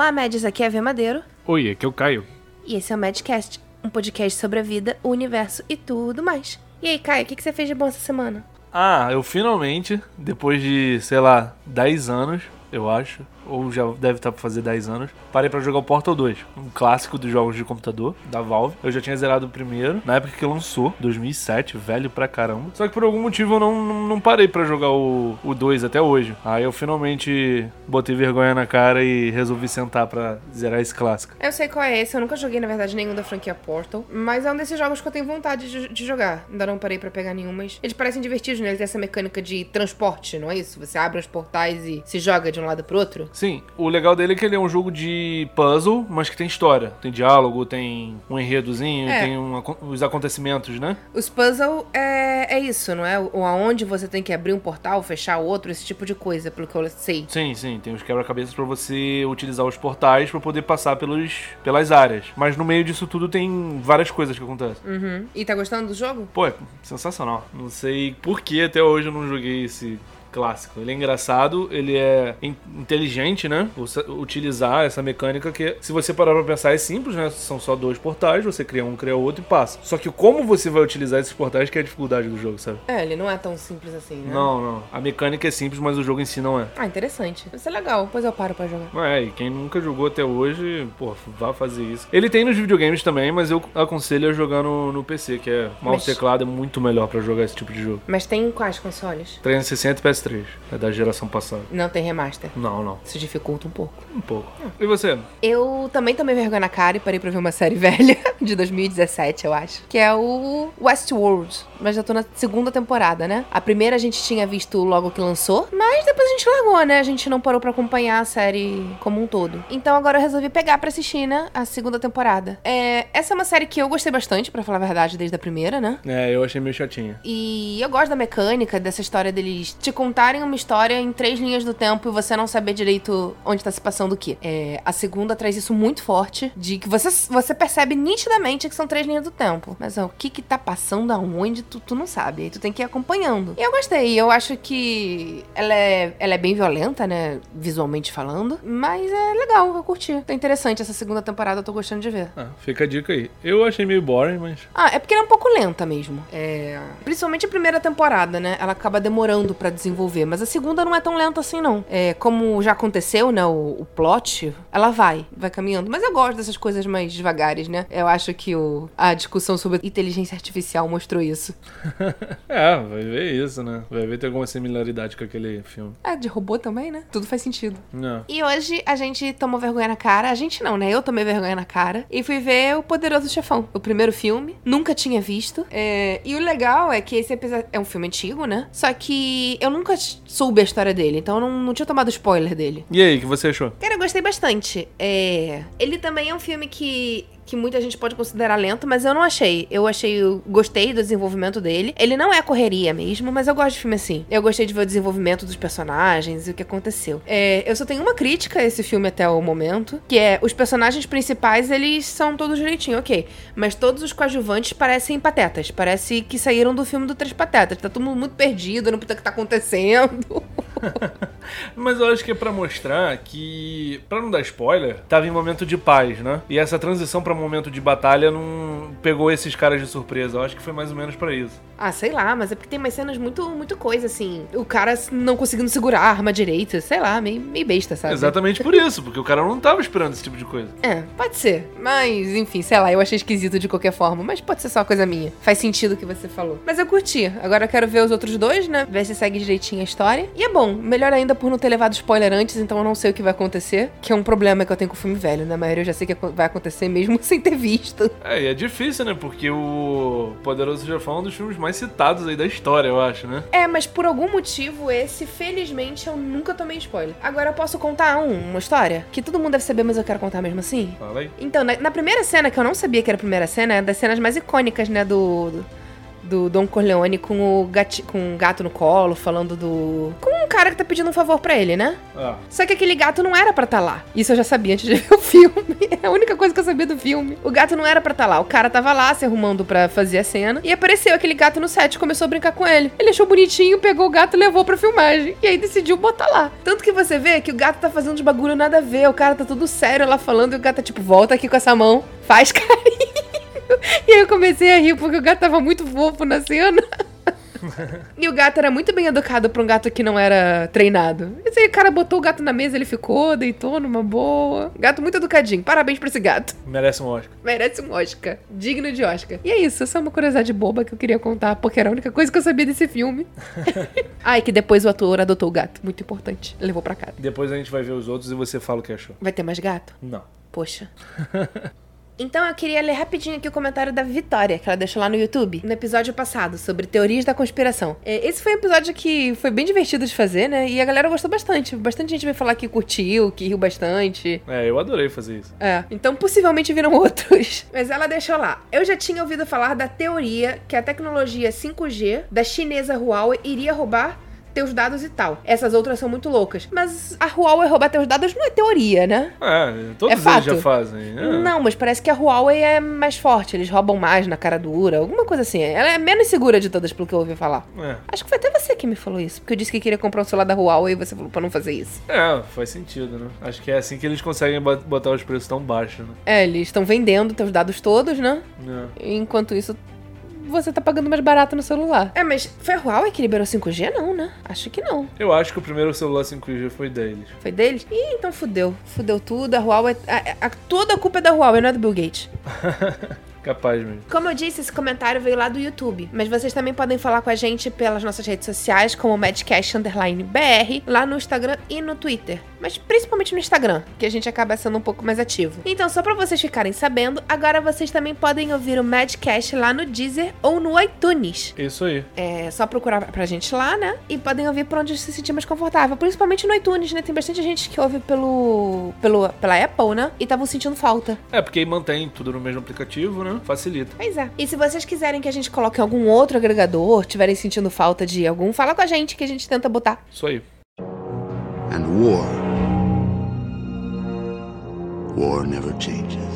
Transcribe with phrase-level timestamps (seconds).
[0.00, 1.22] Olá, Mads, aqui é a V Madeiro.
[1.46, 2.24] Oi, aqui é o Caio.
[2.66, 6.58] E esse é o Madcast, um podcast sobre a vida, o universo e tudo mais.
[6.80, 8.42] E aí, Caio, o que, que você fez de bom essa semana?
[8.72, 12.42] Ah, eu finalmente, depois de, sei lá, 10 anos,
[12.72, 16.14] eu acho, ou já deve estar pra fazer 10 anos, parei pra jogar o Portal
[16.14, 18.76] 2, um clássico dos jogos de computador da Valve.
[18.82, 22.70] Eu já tinha zerado o primeiro, na época que lançou, 2007, velho pra caramba.
[22.74, 25.84] Só que por algum motivo eu não, não, não parei pra jogar o, o 2
[25.84, 26.34] até hoje.
[26.44, 31.34] Aí eu finalmente botei vergonha na cara e resolvi sentar pra zerar esse clássico.
[31.40, 34.46] Eu sei qual é esse, eu nunca joguei, na verdade, nenhum da franquia Portal, mas
[34.46, 36.46] é um desses jogos que eu tenho vontade de, de jogar.
[36.50, 38.68] Ainda não parei pra pegar nenhum, mas eles parecem divertidos, né?
[38.68, 40.78] Eles têm essa mecânica de transporte, não é isso?
[40.80, 43.28] Você abre os portais e se joga de um lado pro outro.
[43.40, 46.46] Sim, o legal dele é que ele é um jogo de puzzle, mas que tem
[46.46, 46.90] história.
[47.00, 49.20] Tem diálogo, tem um enredozinho, É.
[49.24, 50.94] tem um os acontecimentos, né?
[51.14, 53.18] Os puzzle é, é isso, não é?
[53.18, 56.66] O aonde você tem que abrir um portal, fechar outro, esse tipo de coisa, pelo
[56.68, 57.24] que eu sei.
[57.28, 61.32] Sim, sim, tem os quebra-cabeças pra você utilizar os portais pra poder passar pelos,
[61.64, 62.26] pelas áreas.
[62.36, 64.82] Mas no meio disso tudo tem várias coisas que acontecem.
[64.86, 65.24] Uhum.
[65.34, 66.28] E tá gostando do jogo?
[66.34, 66.52] Pô, é
[66.82, 67.48] sensacional.
[67.54, 69.98] Não sei por que até hoje eu não joguei esse
[70.32, 70.80] clássico.
[70.80, 73.68] Ele é engraçado, ele é in- inteligente, né?
[74.08, 77.30] Utilizar essa mecânica que, se você parar pra pensar, é simples, né?
[77.30, 79.78] São só dois portais, você cria um, cria outro e passa.
[79.82, 82.78] Só que como você vai utilizar esses portais que é a dificuldade do jogo, sabe?
[82.88, 84.32] É, ele não é tão simples assim, né?
[84.32, 84.82] Não, não.
[84.92, 86.66] A mecânica é simples, mas o jogo em si não é.
[86.76, 87.46] Ah, interessante.
[87.52, 88.88] Isso é legal, depois eu paro pra jogar.
[89.08, 92.08] É, e quem nunca jogou até hoje, pô, vá fazer isso.
[92.12, 95.64] Ele tem nos videogames também, mas eu aconselho a jogar no, no PC, que é
[95.82, 98.00] mouse Mas- teclado é muito melhor pra jogar esse tipo de jogo.
[98.06, 99.38] Mas tem quais consoles?
[99.42, 101.62] 360 e PS3, é da geração passada.
[101.70, 102.50] Não tem remaster.
[102.56, 103.92] Não, não, Isso dificulta um pouco.
[104.14, 104.50] um pouco.
[104.78, 105.18] E você?
[105.42, 109.46] Eu também tomei vergonha na cara e parei pra ver uma série velha, de 2017,
[109.46, 109.82] eu acho.
[109.88, 111.60] Que é o Westworld.
[111.80, 113.44] Mas já tô na segunda temporada, né?
[113.50, 116.98] A primeira a gente tinha visto logo que lançou, mas depois a gente largou, né?
[116.98, 119.64] A gente não parou pra acompanhar a série como um todo.
[119.70, 121.48] Então agora eu resolvi pegar pra assistir, né?
[121.54, 122.58] A segunda temporada.
[122.64, 125.38] É, essa é uma série que eu gostei bastante, pra falar a verdade, desde a
[125.38, 125.98] primeira, né?
[126.06, 127.18] É, eu achei meio chatinha.
[127.24, 131.64] E eu gosto da mecânica, dessa história deles te contarem uma história em três linhas
[131.64, 134.36] do tempo e você não saber direito onde tá se passando o quê.
[134.42, 138.88] É, a segunda traz isso muito forte, de que você, você percebe nitidamente que são
[138.88, 139.76] três linhas do tempo.
[139.78, 142.42] Mas ó, o que que tá passando aonde, tu, tu não sabe.
[142.42, 143.54] Aí tu tem que ir acompanhando.
[143.56, 148.58] E eu gostei, eu acho que ela é, ela é bem violenta, né, visualmente falando.
[148.64, 150.20] Mas é legal, eu curti.
[150.26, 152.30] Tá interessante essa segunda temporada, eu tô gostando de ver.
[152.36, 153.30] Ah, fica a dica aí.
[153.44, 154.58] Eu achei meio boring, mas.
[154.74, 156.24] Ah, é porque ela é um pouco lenta mesmo.
[156.32, 156.80] É.
[157.04, 158.56] Principalmente a primeira temporada, né?
[158.58, 159.99] Ela acaba demorando pra desenvolver.
[160.08, 161.84] Mas a segunda não é tão lenta assim, não.
[161.88, 163.44] É, como já aconteceu, né?
[163.44, 165.90] O, o plot, ela vai, vai caminhando.
[165.90, 167.86] Mas eu gosto dessas coisas mais devagares, né?
[167.90, 171.54] Eu acho que o, a discussão sobre inteligência artificial mostrou isso.
[172.48, 173.82] é, vai ver isso, né?
[173.90, 175.94] Vai ver tem alguma similaridade com aquele filme.
[176.04, 177.04] É, de robô também, né?
[177.10, 177.76] Tudo faz sentido.
[177.92, 178.24] Não.
[178.28, 180.30] E hoje a gente tomou vergonha na cara.
[180.30, 180.90] A gente não, né?
[180.90, 182.04] Eu tomei vergonha na cara.
[182.10, 183.68] E fui ver O Poderoso Chefão.
[183.72, 184.56] O primeiro filme.
[184.64, 185.66] Nunca tinha visto.
[185.70, 188.68] É, E o legal é que esse episódio é um filme antigo, né?
[188.72, 191.18] Só que eu nunca soube a história dele.
[191.18, 192.84] Então eu não, não tinha tomado spoiler dele.
[192.90, 193.70] E aí, o que você achou?
[193.80, 194.88] Cara, eu gostei bastante.
[194.98, 195.64] É...
[195.78, 199.22] Ele também é um filme que, que muita gente pode considerar lento, mas eu não
[199.22, 199.66] achei.
[199.70, 201.92] Eu achei, eu gostei do desenvolvimento dele.
[201.98, 204.24] Ele não é correria mesmo, mas eu gosto de filme assim.
[204.30, 207.20] Eu gostei de ver o desenvolvimento dos personagens e o que aconteceu.
[207.26, 210.52] É, eu só tenho uma crítica a esse filme até o momento, que é os
[210.52, 213.26] personagens principais, eles são todos direitinho, ok.
[213.56, 215.72] Mas todos os coadjuvantes parecem patetas.
[215.72, 217.78] Parece que saíram do filme do Três Patetas.
[217.78, 220.40] Tá todo mundo muito perdido, não puta o que tá acontecendo.
[221.76, 225.66] Mas eu acho que é pra mostrar que, pra não dar spoiler, tava em momento
[225.66, 226.42] de paz, né?
[226.48, 230.38] E essa transição pra momento de batalha não pegou esses caras de surpresa.
[230.38, 231.60] Eu acho que foi mais ou menos pra isso.
[231.78, 234.46] Ah, sei lá, mas é porque tem umas cenas muito, muito coisa, assim.
[234.54, 238.14] O cara não conseguindo segurar a arma direita, sei lá, meio, meio besta, sabe?
[238.14, 240.68] Exatamente por isso, porque o cara não tava esperando esse tipo de coisa.
[240.82, 241.70] É, pode ser.
[241.80, 244.22] Mas, enfim, sei lá, eu achei esquisito de qualquer forma.
[244.22, 245.32] Mas pode ser só uma coisa minha.
[245.40, 246.58] Faz sentido o que você falou.
[246.66, 247.32] Mas eu curti.
[247.42, 248.86] Agora eu quero ver os outros dois, né?
[248.90, 250.28] Ver se segue direitinho a história.
[250.36, 250.69] E é bom.
[250.74, 253.32] Melhor ainda por não ter levado spoiler antes, então eu não sei o que vai
[253.32, 253.90] acontecer.
[254.00, 255.46] Que é um problema que eu tenho com o filme velho.
[255.46, 258.10] Na maioria eu já sei que vai acontecer mesmo sem ter visto.
[258.24, 259.16] É, e é difícil, né?
[259.18, 263.26] Porque o Poderoso Chefão é um dos filmes mais citados aí da história, eu acho,
[263.26, 263.42] né?
[263.52, 267.14] É, mas por algum motivo, esse, felizmente, eu nunca tomei spoiler.
[267.22, 270.18] Agora eu posso contar um, uma história que todo mundo deve saber, mas eu quero
[270.18, 270.94] contar mesmo assim.
[270.98, 271.30] Fala aí.
[271.38, 273.82] Então, na, na primeira cena, que eu não sabia que era a primeira cena, é
[273.82, 275.50] das cenas mais icônicas, né, do.
[275.50, 275.79] do
[276.30, 280.14] do Don Corleone com o, gati, com o gato no colo, falando do.
[280.20, 281.96] Com, cara que tá pedindo um favor pra ele, né?
[282.16, 284.04] Ah, Só que aquele gato não era pra estar lá.
[284.14, 285.76] Isso eu já sabia antes de ver o filme.
[286.02, 287.36] É a única coisa que eu sabia do filme.
[287.42, 288.40] O gato não era pra estar lá.
[288.40, 290.60] O cara tava lá se arrumando pra fazer a cena.
[290.64, 292.92] E apareceu aquele gato no set e começou a brincar com ele.
[292.98, 295.36] Ele achou bonitinho, pegou o gato e levou pra filmagem.
[295.42, 296.50] E aí decidiu botar lá.
[296.64, 299.08] Tanto que você vê que o gato tá fazendo uns bagulho nada a ver.
[299.08, 300.52] O cara tá tudo sério lá falando.
[300.52, 302.04] E o gato tá tipo, volta aqui com essa mão.
[302.22, 303.29] Faz carinho.
[304.06, 306.82] E aí eu comecei a rir porque o gato tava muito fofo na cena.
[308.16, 311.36] E o gato era muito bem educado pra um gato que não era treinado.
[311.44, 314.72] Esse aí, o cara botou o gato na mesa, ele ficou, deitou numa boa.
[314.78, 315.62] Gato muito educadinho.
[315.62, 316.54] Parabéns pra esse gato.
[316.66, 317.30] merece um Oscar.
[317.44, 318.38] Merece um Oscar.
[318.50, 319.38] Digno de Oscar.
[319.44, 321.92] E é isso, essa é uma curiosidade boba que eu queria contar, porque era a
[321.92, 323.26] única coisa que eu sabia desse filme.
[324.24, 325.80] Ai, que depois o ator adotou o gato.
[325.82, 326.56] Muito importante.
[326.58, 327.12] Levou pra casa.
[327.18, 329.14] Depois a gente vai ver os outros e você fala o que achou.
[329.20, 329.94] Vai ter mais gato?
[330.00, 330.22] Não.
[330.50, 330.88] Poxa.
[332.22, 335.16] Então eu queria ler rapidinho aqui o comentário da Vitória, que ela deixou lá no
[335.16, 337.96] YouTube, no episódio passado, sobre teorias da conspiração.
[338.04, 340.68] É, Esse foi um episódio que foi bem divertido de fazer, né?
[340.68, 341.74] E a galera gostou bastante.
[341.74, 344.42] Bastante gente veio falar que curtiu, que riu bastante.
[344.46, 345.54] É, eu adorei fazer isso.
[345.58, 347.64] É, então possivelmente viram outros.
[347.72, 348.62] Mas ela deixou lá.
[348.70, 353.72] Eu já tinha ouvido falar da teoria que a tecnologia 5G da chinesa Huawei iria
[353.72, 354.20] roubar
[354.54, 355.38] teus dados e tal.
[355.44, 356.68] Essas outras são muito loucas.
[356.72, 359.32] Mas a Huawei roubar teus dados não é teoria, né?
[359.40, 360.44] É, todos É eles fato.
[360.44, 361.00] já fazem.
[361.18, 361.38] É.
[361.38, 363.56] Não, mas parece que a Huawei é mais forte.
[363.56, 364.98] Eles roubam mais na cara dura.
[364.98, 365.60] Alguma coisa assim.
[365.62, 367.66] Ela é menos segura de todas, pelo que eu ouvi falar.
[367.78, 367.96] É.
[368.12, 369.40] Acho que foi até você que me falou isso.
[369.40, 371.50] Porque eu disse que queria comprar um celular da Huawei e você falou pra não
[371.50, 372.02] fazer isso.
[372.08, 373.26] É, faz sentido, né?
[373.40, 376.14] Acho que é assim que eles conseguem bot- botar os preços tão baixos, né?
[376.26, 378.42] É, eles estão vendendo teus dados todos, né?
[378.98, 379.12] É.
[379.14, 379.76] Enquanto isso,
[380.50, 382.12] você tá pagando mais barato no celular.
[382.14, 383.92] É, mas foi a Huawei que liberou 5G?
[383.94, 384.30] Não, né?
[384.44, 385.06] Acho que não.
[385.18, 387.28] Eu acho que o primeiro celular 5G foi deles.
[387.40, 387.86] Foi deles?
[387.90, 388.74] Ih, então fudeu.
[388.84, 389.54] Fudeu tudo.
[389.54, 389.96] A Huawei.
[390.06, 392.28] A, a- toda a culpa é da Huawei, não é do Bill Gates.
[393.42, 394.02] Capaz mesmo.
[394.10, 396.08] Como eu disse, esse comentário veio lá do YouTube.
[396.12, 400.22] Mas vocês também podem falar com a gente pelas nossas redes sociais, como Madcast Underline
[400.22, 402.40] BR, lá no Instagram e no Twitter.
[402.60, 405.62] Mas principalmente no Instagram, que a gente acaba sendo um pouco mais ativo.
[405.64, 409.86] Então, só pra vocês ficarem sabendo, agora vocês também podem ouvir o Madcast lá no
[409.86, 411.54] Deezer ou no iTunes.
[411.56, 412.04] Isso aí.
[412.16, 413.96] É só procurar pra gente lá, né?
[414.08, 415.96] E podem ouvir por onde se sentir mais confortável.
[415.96, 417.00] Principalmente no iTunes, né?
[417.00, 420.10] Tem bastante gente que ouve pelo, pelo pela Apple, né?
[420.18, 421.18] E estavam sentindo falta.
[421.32, 423.29] É, porque aí mantém tudo no mesmo aplicativo, né?
[423.38, 423.92] Facilita.
[423.96, 424.28] Pois é.
[424.36, 428.26] E se vocês quiserem que a gente coloque algum outro agregador, tiverem sentindo falta de
[428.26, 430.04] algum, fala com a gente que a gente tenta botar.
[430.10, 430.42] Isso aí.
[431.70, 432.26] and war.
[435.16, 436.29] War never changes.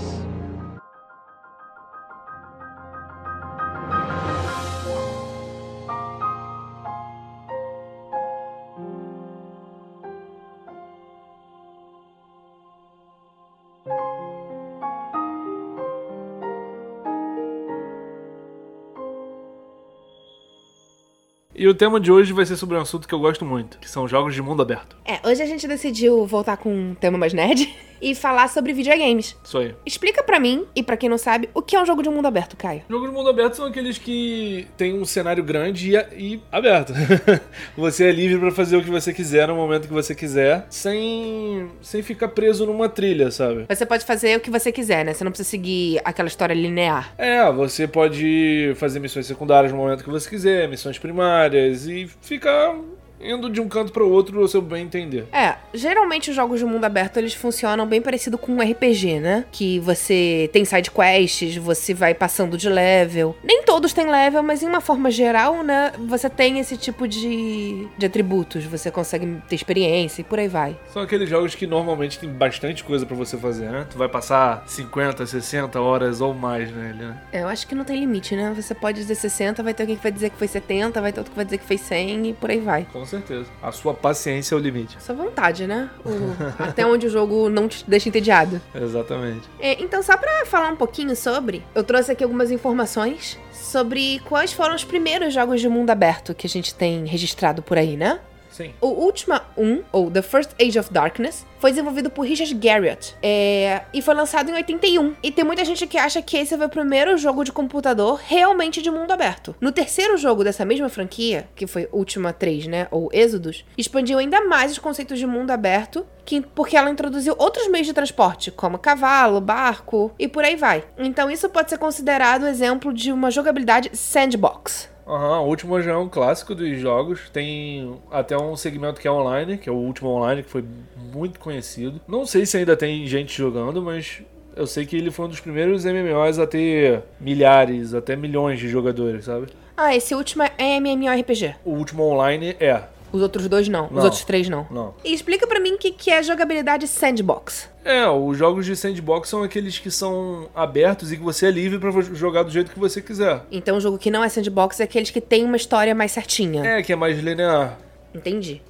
[21.65, 23.89] E o tema de hoje vai ser sobre um assunto que eu gosto muito, que
[23.89, 24.99] são jogos de mundo aberto.
[25.03, 27.75] É, hoje a gente decidiu voltar com um tema mais nerd
[28.05, 29.35] e falar sobre videogames.
[29.43, 29.75] Isso aí.
[29.87, 32.27] Explica pra mim, e pra quem não sabe, o que é um jogo de mundo
[32.27, 32.83] aberto, Caio.
[32.89, 36.93] Jogos de mundo aberto são aqueles que tem um cenário grande e, e aberto.
[37.75, 41.71] você é livre pra fazer o que você quiser no momento que você quiser, sem,
[41.81, 43.65] sem ficar preso numa trilha, sabe?
[43.67, 45.15] Você pode fazer o que você quiser, né?
[45.15, 47.15] Você não precisa seguir aquela história linear.
[47.17, 52.75] É, você pode fazer missões secundárias no momento que você quiser, missões primárias e ficar
[53.21, 55.27] indo de um canto para o outro seu bem entender.
[55.33, 59.45] É, geralmente os jogos de mundo aberto eles funcionam bem parecido com um RPG, né?
[59.51, 63.37] Que você tem side quests, você vai passando de level.
[63.43, 65.93] Nem todos têm level, mas em uma forma geral, né?
[66.09, 68.65] Você tem esse tipo de, de atributos.
[68.65, 70.77] Você consegue ter experiência e por aí vai.
[70.93, 73.87] São aqueles jogos que normalmente tem bastante coisa para você fazer, né?
[73.91, 77.17] Tu vai passar 50, 60 horas ou mais nele, né?
[77.33, 78.53] É, eu acho que não tem limite, né?
[78.55, 81.21] Você pode dizer 60, vai ter alguém que vai dizer que foi 70, vai ter
[81.21, 82.87] outro que vai dizer que foi 100 e por aí vai.
[82.93, 83.47] Com certeza.
[83.63, 84.97] A sua paciência é o limite.
[85.03, 85.91] Sua vontade, né?
[86.05, 88.61] O- até onde o jogo não te deixa entediado.
[88.75, 89.49] Exatamente.
[89.59, 94.53] É, então, só pra falar um pouquinho sobre, eu trouxe aqui algumas informações sobre quais
[94.53, 98.21] foram os primeiros jogos de mundo aberto que a gente tem registrado por aí, né?
[98.55, 98.73] Sim.
[98.81, 103.83] O Ultima 1, ou The First Age of Darkness, foi desenvolvido por Richard Garriott é,
[103.93, 105.15] e foi lançado em 81.
[105.21, 108.81] E tem muita gente que acha que esse foi o primeiro jogo de computador realmente
[108.81, 109.57] de mundo aberto.
[109.61, 114.41] No terceiro jogo dessa mesma franquia, que foi Ultima 3, né, ou Exodus, expandiu ainda
[114.43, 118.79] mais os conceitos de mundo aberto, que, porque ela introduziu outros meios de transporte, como
[118.79, 120.85] cavalo, barco e por aí vai.
[120.97, 124.94] Então isso pode ser considerado exemplo de uma jogabilidade sandbox.
[125.07, 127.29] Aham, o último já é um clássico dos jogos.
[127.31, 130.65] Tem até um segmento que é online, que é o último online, que foi
[131.13, 132.01] muito conhecido.
[132.09, 134.23] Não sei se ainda tem gente jogando, mas
[134.57, 138.69] eu sei que ele foi um dos primeiros MMOs a ter milhares, até milhões de
[138.69, 139.49] jogadores, sabe?
[139.77, 141.57] Ah, esse último é MMORPG.
[141.65, 142.85] O último online é.
[143.15, 143.85] Os outros dois não.
[143.87, 144.03] Os Não.
[144.03, 144.67] outros três não.
[144.69, 144.93] Não.
[145.05, 147.69] E explica pra mim o que, que é jogabilidade sandbox.
[147.85, 151.79] É, os jogos de sandbox são aqueles que são abertos e que você é livre
[151.79, 153.43] pra jogar do jeito que você quiser.
[153.53, 156.65] Então, o jogo que não é sandbox é aqueles que tem uma história mais certinha.
[156.67, 157.79] É, que é mais linear.
[158.13, 158.61] Entendi.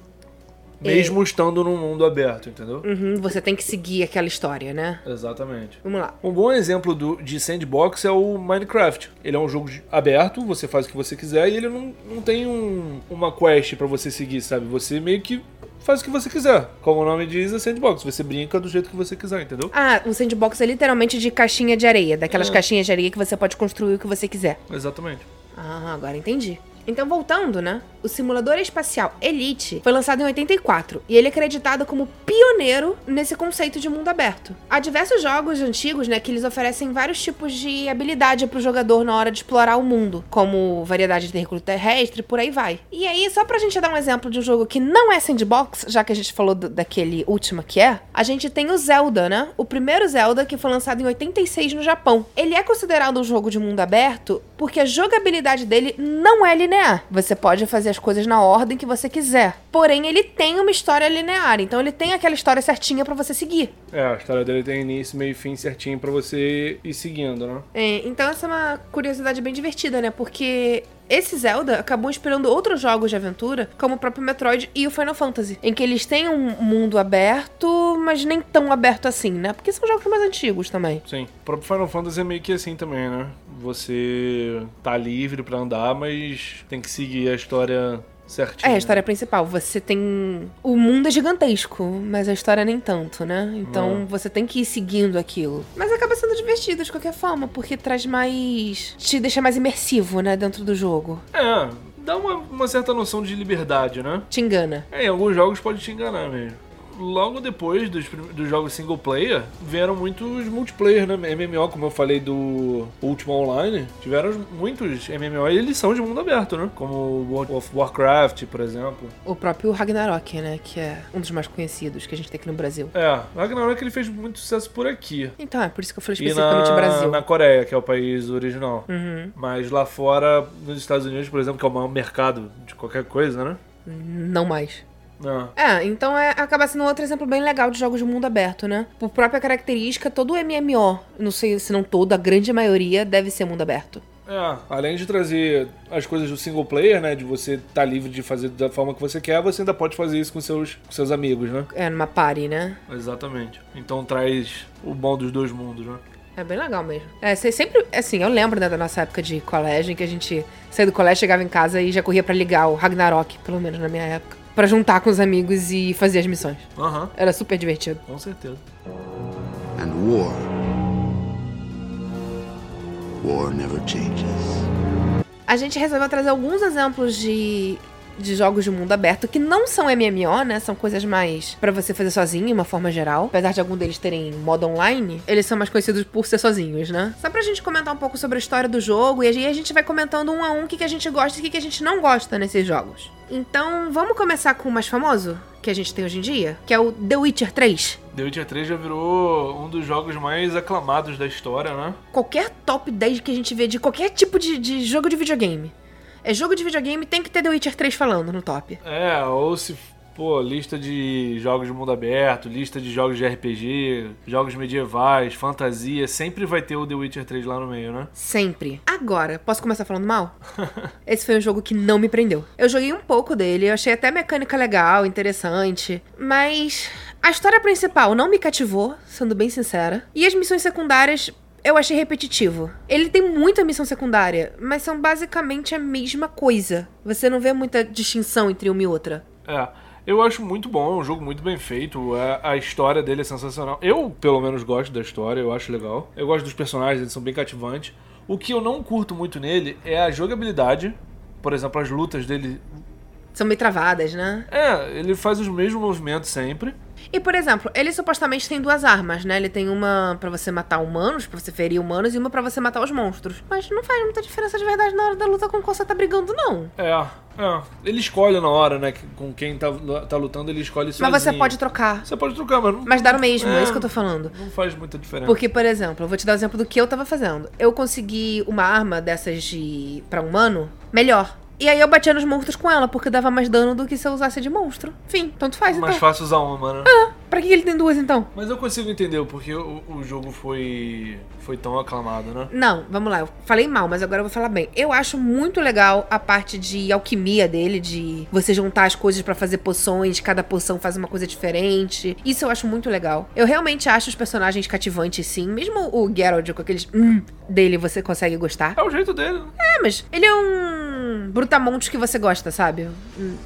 [0.81, 2.81] Mesmo estando num mundo aberto, entendeu?
[2.85, 4.99] Uhum, você tem que seguir aquela história, né?
[5.05, 5.79] Exatamente.
[5.83, 6.13] Vamos lá.
[6.23, 9.09] Um bom exemplo do- de sandbox é o Minecraft.
[9.23, 11.93] Ele é um jogo de- aberto, você faz o que você quiser e ele não,
[12.09, 14.65] não tem um- uma quest pra você seguir, sabe?
[14.65, 15.41] Você meio que
[15.79, 16.67] faz o que você quiser.
[16.81, 18.03] Como o nome diz, é sandbox.
[18.03, 19.69] Você brinca do jeito que você quiser, entendeu?
[19.73, 22.17] Ah, o sandbox é literalmente de caixinha de areia.
[22.17, 22.53] Daquelas É.
[22.53, 24.59] caixinhas de areia que você pode construir o que você quiser.
[24.71, 25.21] Exatamente.
[25.55, 26.59] Ah, agora entendi.
[26.87, 27.81] Então, voltando, né?
[28.03, 33.35] O simulador espacial Elite foi lançado em 84 e ele é acreditado como pioneiro nesse
[33.35, 34.55] conceito de mundo aberto.
[34.69, 39.15] Há diversos jogos antigos, né, que eles oferecem vários tipos de habilidade pro jogador na
[39.15, 42.79] hora de explorar o mundo, como variedade de veículo terrestre, por aí vai.
[42.91, 45.85] E aí, só pra gente dar um exemplo de um jogo que não é sandbox,
[45.87, 49.27] já que a gente falou do- daquele último que é, a gente tem o Zelda,
[49.27, 49.47] né?
[49.57, 52.25] O primeiro Zelda que foi lançado em 86 no Japão.
[52.37, 57.03] Ele é considerado um jogo de mundo aberto porque a jogabilidade dele não é linear.
[57.09, 59.57] Você pode fazer as coisas na ordem que você quiser.
[59.71, 63.73] Porém, ele tem uma história linear, então ele tem aquela história certinha pra você seguir.
[63.91, 67.61] É, a história dele tem início, meio e fim certinho pra você ir seguindo, né?
[67.73, 70.11] É, então essa é uma curiosidade bem divertida, né?
[70.11, 74.91] Porque esse Zelda acabou inspirando outros jogos de aventura, como o próprio Metroid e o
[74.91, 79.53] Final Fantasy, em que eles têm um mundo aberto, mas nem tão aberto assim, né?
[79.53, 81.01] Porque são jogos mais antigos também.
[81.05, 81.27] Sim.
[81.41, 83.27] O próprio Final Fantasy é meio que assim também, né?
[83.61, 88.71] Você tá livre pra andar, mas tem que seguir a história certinha.
[88.71, 89.45] É, a história principal.
[89.45, 90.49] Você tem.
[90.63, 93.53] O mundo é gigantesco, mas a história nem tanto, né?
[93.55, 95.65] Então você tem que ir seguindo aquilo.
[95.75, 98.95] Mas acaba sendo divertido de qualquer forma, porque traz mais.
[98.97, 100.35] te deixa mais imersivo, né?
[100.35, 101.21] Dentro do jogo.
[101.33, 104.21] É, dá uma, uma certa noção de liberdade, né?
[104.29, 104.85] Te engana.
[104.91, 106.64] É, em alguns jogos pode te enganar mesmo.
[106.99, 111.15] Logo depois dos, dos jogos single player, vieram muitos multiplayer, né?
[111.35, 116.19] MMO, como eu falei do Ultima Online, tiveram muitos MMO e eles são de mundo
[116.19, 116.69] aberto, né?
[116.75, 119.07] Como World of Warcraft, por exemplo.
[119.25, 120.59] O próprio Ragnarok, né?
[120.63, 122.89] Que é um dos mais conhecidos que a gente tem aqui no Brasil.
[122.93, 125.29] É, Ragnarok ele fez muito sucesso por aqui.
[125.37, 127.11] Então, é por isso que eu falei E especificamente na, Brasil.
[127.11, 128.85] na Coreia, que é o país original.
[128.87, 129.31] Uhum.
[129.35, 133.03] Mas lá fora, nos Estados Unidos, por exemplo, que é o maior mercado de qualquer
[133.03, 133.57] coisa, né?
[133.85, 134.83] Não mais.
[135.19, 135.49] Não.
[135.55, 138.85] É, então é, acaba sendo outro exemplo bem legal de jogos de mundo aberto, né?
[138.99, 143.45] Por própria característica, todo MMO, não sei se não todo, a grande maioria deve ser
[143.45, 144.01] mundo aberto.
[144.27, 147.15] É, além de trazer as coisas do single player, né?
[147.15, 150.19] De você estar livre de fazer da forma que você quer, você ainda pode fazer
[150.19, 151.65] isso com seus, com seus amigos, né?
[151.75, 152.75] É, numa party, né?
[152.91, 153.61] Exatamente.
[153.75, 155.97] Então traz o bom dos dois mundos, né?
[156.37, 157.07] É bem legal mesmo.
[157.21, 160.07] É, você sempre, assim, eu lembro né, da nossa época de colégio, em que a
[160.07, 163.61] gente saía do colégio, chegava em casa e já corria pra ligar o Ragnarok, pelo
[163.61, 164.44] menos na minha época.
[164.55, 166.57] Pra juntar com os amigos e fazer as missões.
[167.17, 167.99] Era super divertido.
[168.07, 168.55] com certeza.
[169.77, 170.33] And war.
[173.23, 174.23] War never changes.
[175.45, 177.77] A gente resolveu trazer alguns exemplos de,
[178.17, 180.59] de jogos de mundo aberto que não são MMO, né?
[180.59, 183.25] São coisas mais pra você fazer sozinho, de uma forma geral.
[183.25, 187.13] Apesar de algum deles terem modo online, eles são mais conhecidos por ser sozinhos, né?
[187.19, 189.73] Só pra gente comentar um pouco sobre a história do jogo e aí a gente
[189.73, 191.57] vai comentando um a um o que, que a gente gosta e o que, que
[191.57, 193.11] a gente não gosta nesses jogos.
[193.29, 196.73] Então, vamos começar com o mais famoso que a gente tem hoje em dia, que
[196.73, 197.99] é o The Witcher 3.
[198.15, 201.93] The Witcher 3 já virou um dos jogos mais aclamados da história, né?
[202.11, 205.71] qualquer top 10 que a gente vê de qualquer tipo de, de jogo de videogame.
[206.27, 208.79] É jogo de videogame, tem que ter The Witcher 3 falando no top.
[208.83, 209.77] É, ou se,
[210.15, 216.07] pô, lista de jogos de mundo aberto, lista de jogos de RPG, jogos medievais, fantasia,
[216.07, 218.07] sempre vai ter o The Witcher 3 lá no meio, né?
[218.11, 218.81] Sempre.
[218.87, 220.35] Agora, posso começar falando mal?
[221.05, 222.43] Esse foi um jogo que não me prendeu.
[222.57, 226.89] Eu joguei um pouco dele, eu achei até mecânica legal, interessante, mas
[227.21, 230.03] a história principal não me cativou, sendo bem sincera.
[230.15, 231.29] E as missões secundárias
[231.65, 232.69] eu achei repetitivo.
[232.87, 236.87] Ele tem muita missão secundária, mas são basicamente a mesma coisa.
[237.03, 239.25] Você não vê muita distinção entre uma e outra.
[239.47, 239.67] É,
[240.05, 243.23] eu acho muito bom, é um jogo muito bem feito, a, a história dele é
[243.23, 243.79] sensacional.
[243.81, 246.11] Eu, pelo menos, gosto da história, eu acho legal.
[246.15, 247.95] Eu gosto dos personagens, eles são bem cativantes.
[248.27, 250.93] O que eu não curto muito nele é a jogabilidade.
[251.41, 252.61] Por exemplo, as lutas dele.
[253.35, 254.45] São meio travadas, né?
[254.49, 256.73] É, ele faz os mesmos movimentos sempre.
[257.11, 259.37] E, por exemplo, ele supostamente tem duas armas, né?
[259.37, 262.59] Ele tem uma pra você matar humanos, pra você ferir humanos, e uma pra você
[262.59, 263.43] matar os monstros.
[263.49, 265.93] Mas não faz muita diferença de verdade na hora da luta com qual você tá
[265.93, 266.71] brigando, não.
[266.77, 266.91] É,
[267.37, 267.61] é.
[267.83, 268.93] Ele escolhe na hora, né?
[269.15, 269.67] Com quem tá,
[270.09, 271.11] tá lutando, ele escolhe sozinho.
[271.11, 272.05] Mas você pode trocar.
[272.05, 273.59] Você pode trocar, mas não, Mas dá o mesmo, é.
[273.59, 273.63] É.
[273.63, 274.31] isso que eu tô falando.
[274.39, 275.27] não faz muita diferença.
[275.27, 277.49] Porque, por exemplo, eu vou te dar o exemplo do que eu tava fazendo.
[277.59, 280.03] Eu consegui uma arma dessas de.
[280.09, 281.37] pra humano melhor.
[281.59, 284.07] E aí eu batia nos monstros com ela, porque dava mais dano do que se
[284.07, 284.93] eu usasse de monstro.
[285.07, 285.99] Enfim, tanto faz Mais então.
[286.09, 286.83] fácil usar uma, né?
[287.29, 288.27] Pra que ele tem duas então?
[288.35, 292.47] Mas eu consigo entender o porquê o, o jogo foi, foi tão aclamado, né?
[292.51, 293.19] Não, vamos lá.
[293.19, 294.69] Eu falei mal, mas agora eu vou falar bem.
[294.75, 299.35] Eu acho muito legal a parte de alquimia dele, de você juntar as coisas pra
[299.35, 302.15] fazer poções, cada poção faz uma coisa diferente.
[302.25, 303.29] Isso eu acho muito legal.
[303.35, 305.47] Eu realmente acho os personagens cativantes, sim.
[305.47, 308.73] Mesmo o Geralt com aqueles hum dele, você consegue gostar.
[308.77, 309.45] É o jeito dele, né?
[309.59, 312.89] É, mas ele é um brutamontes que você gosta, sabe?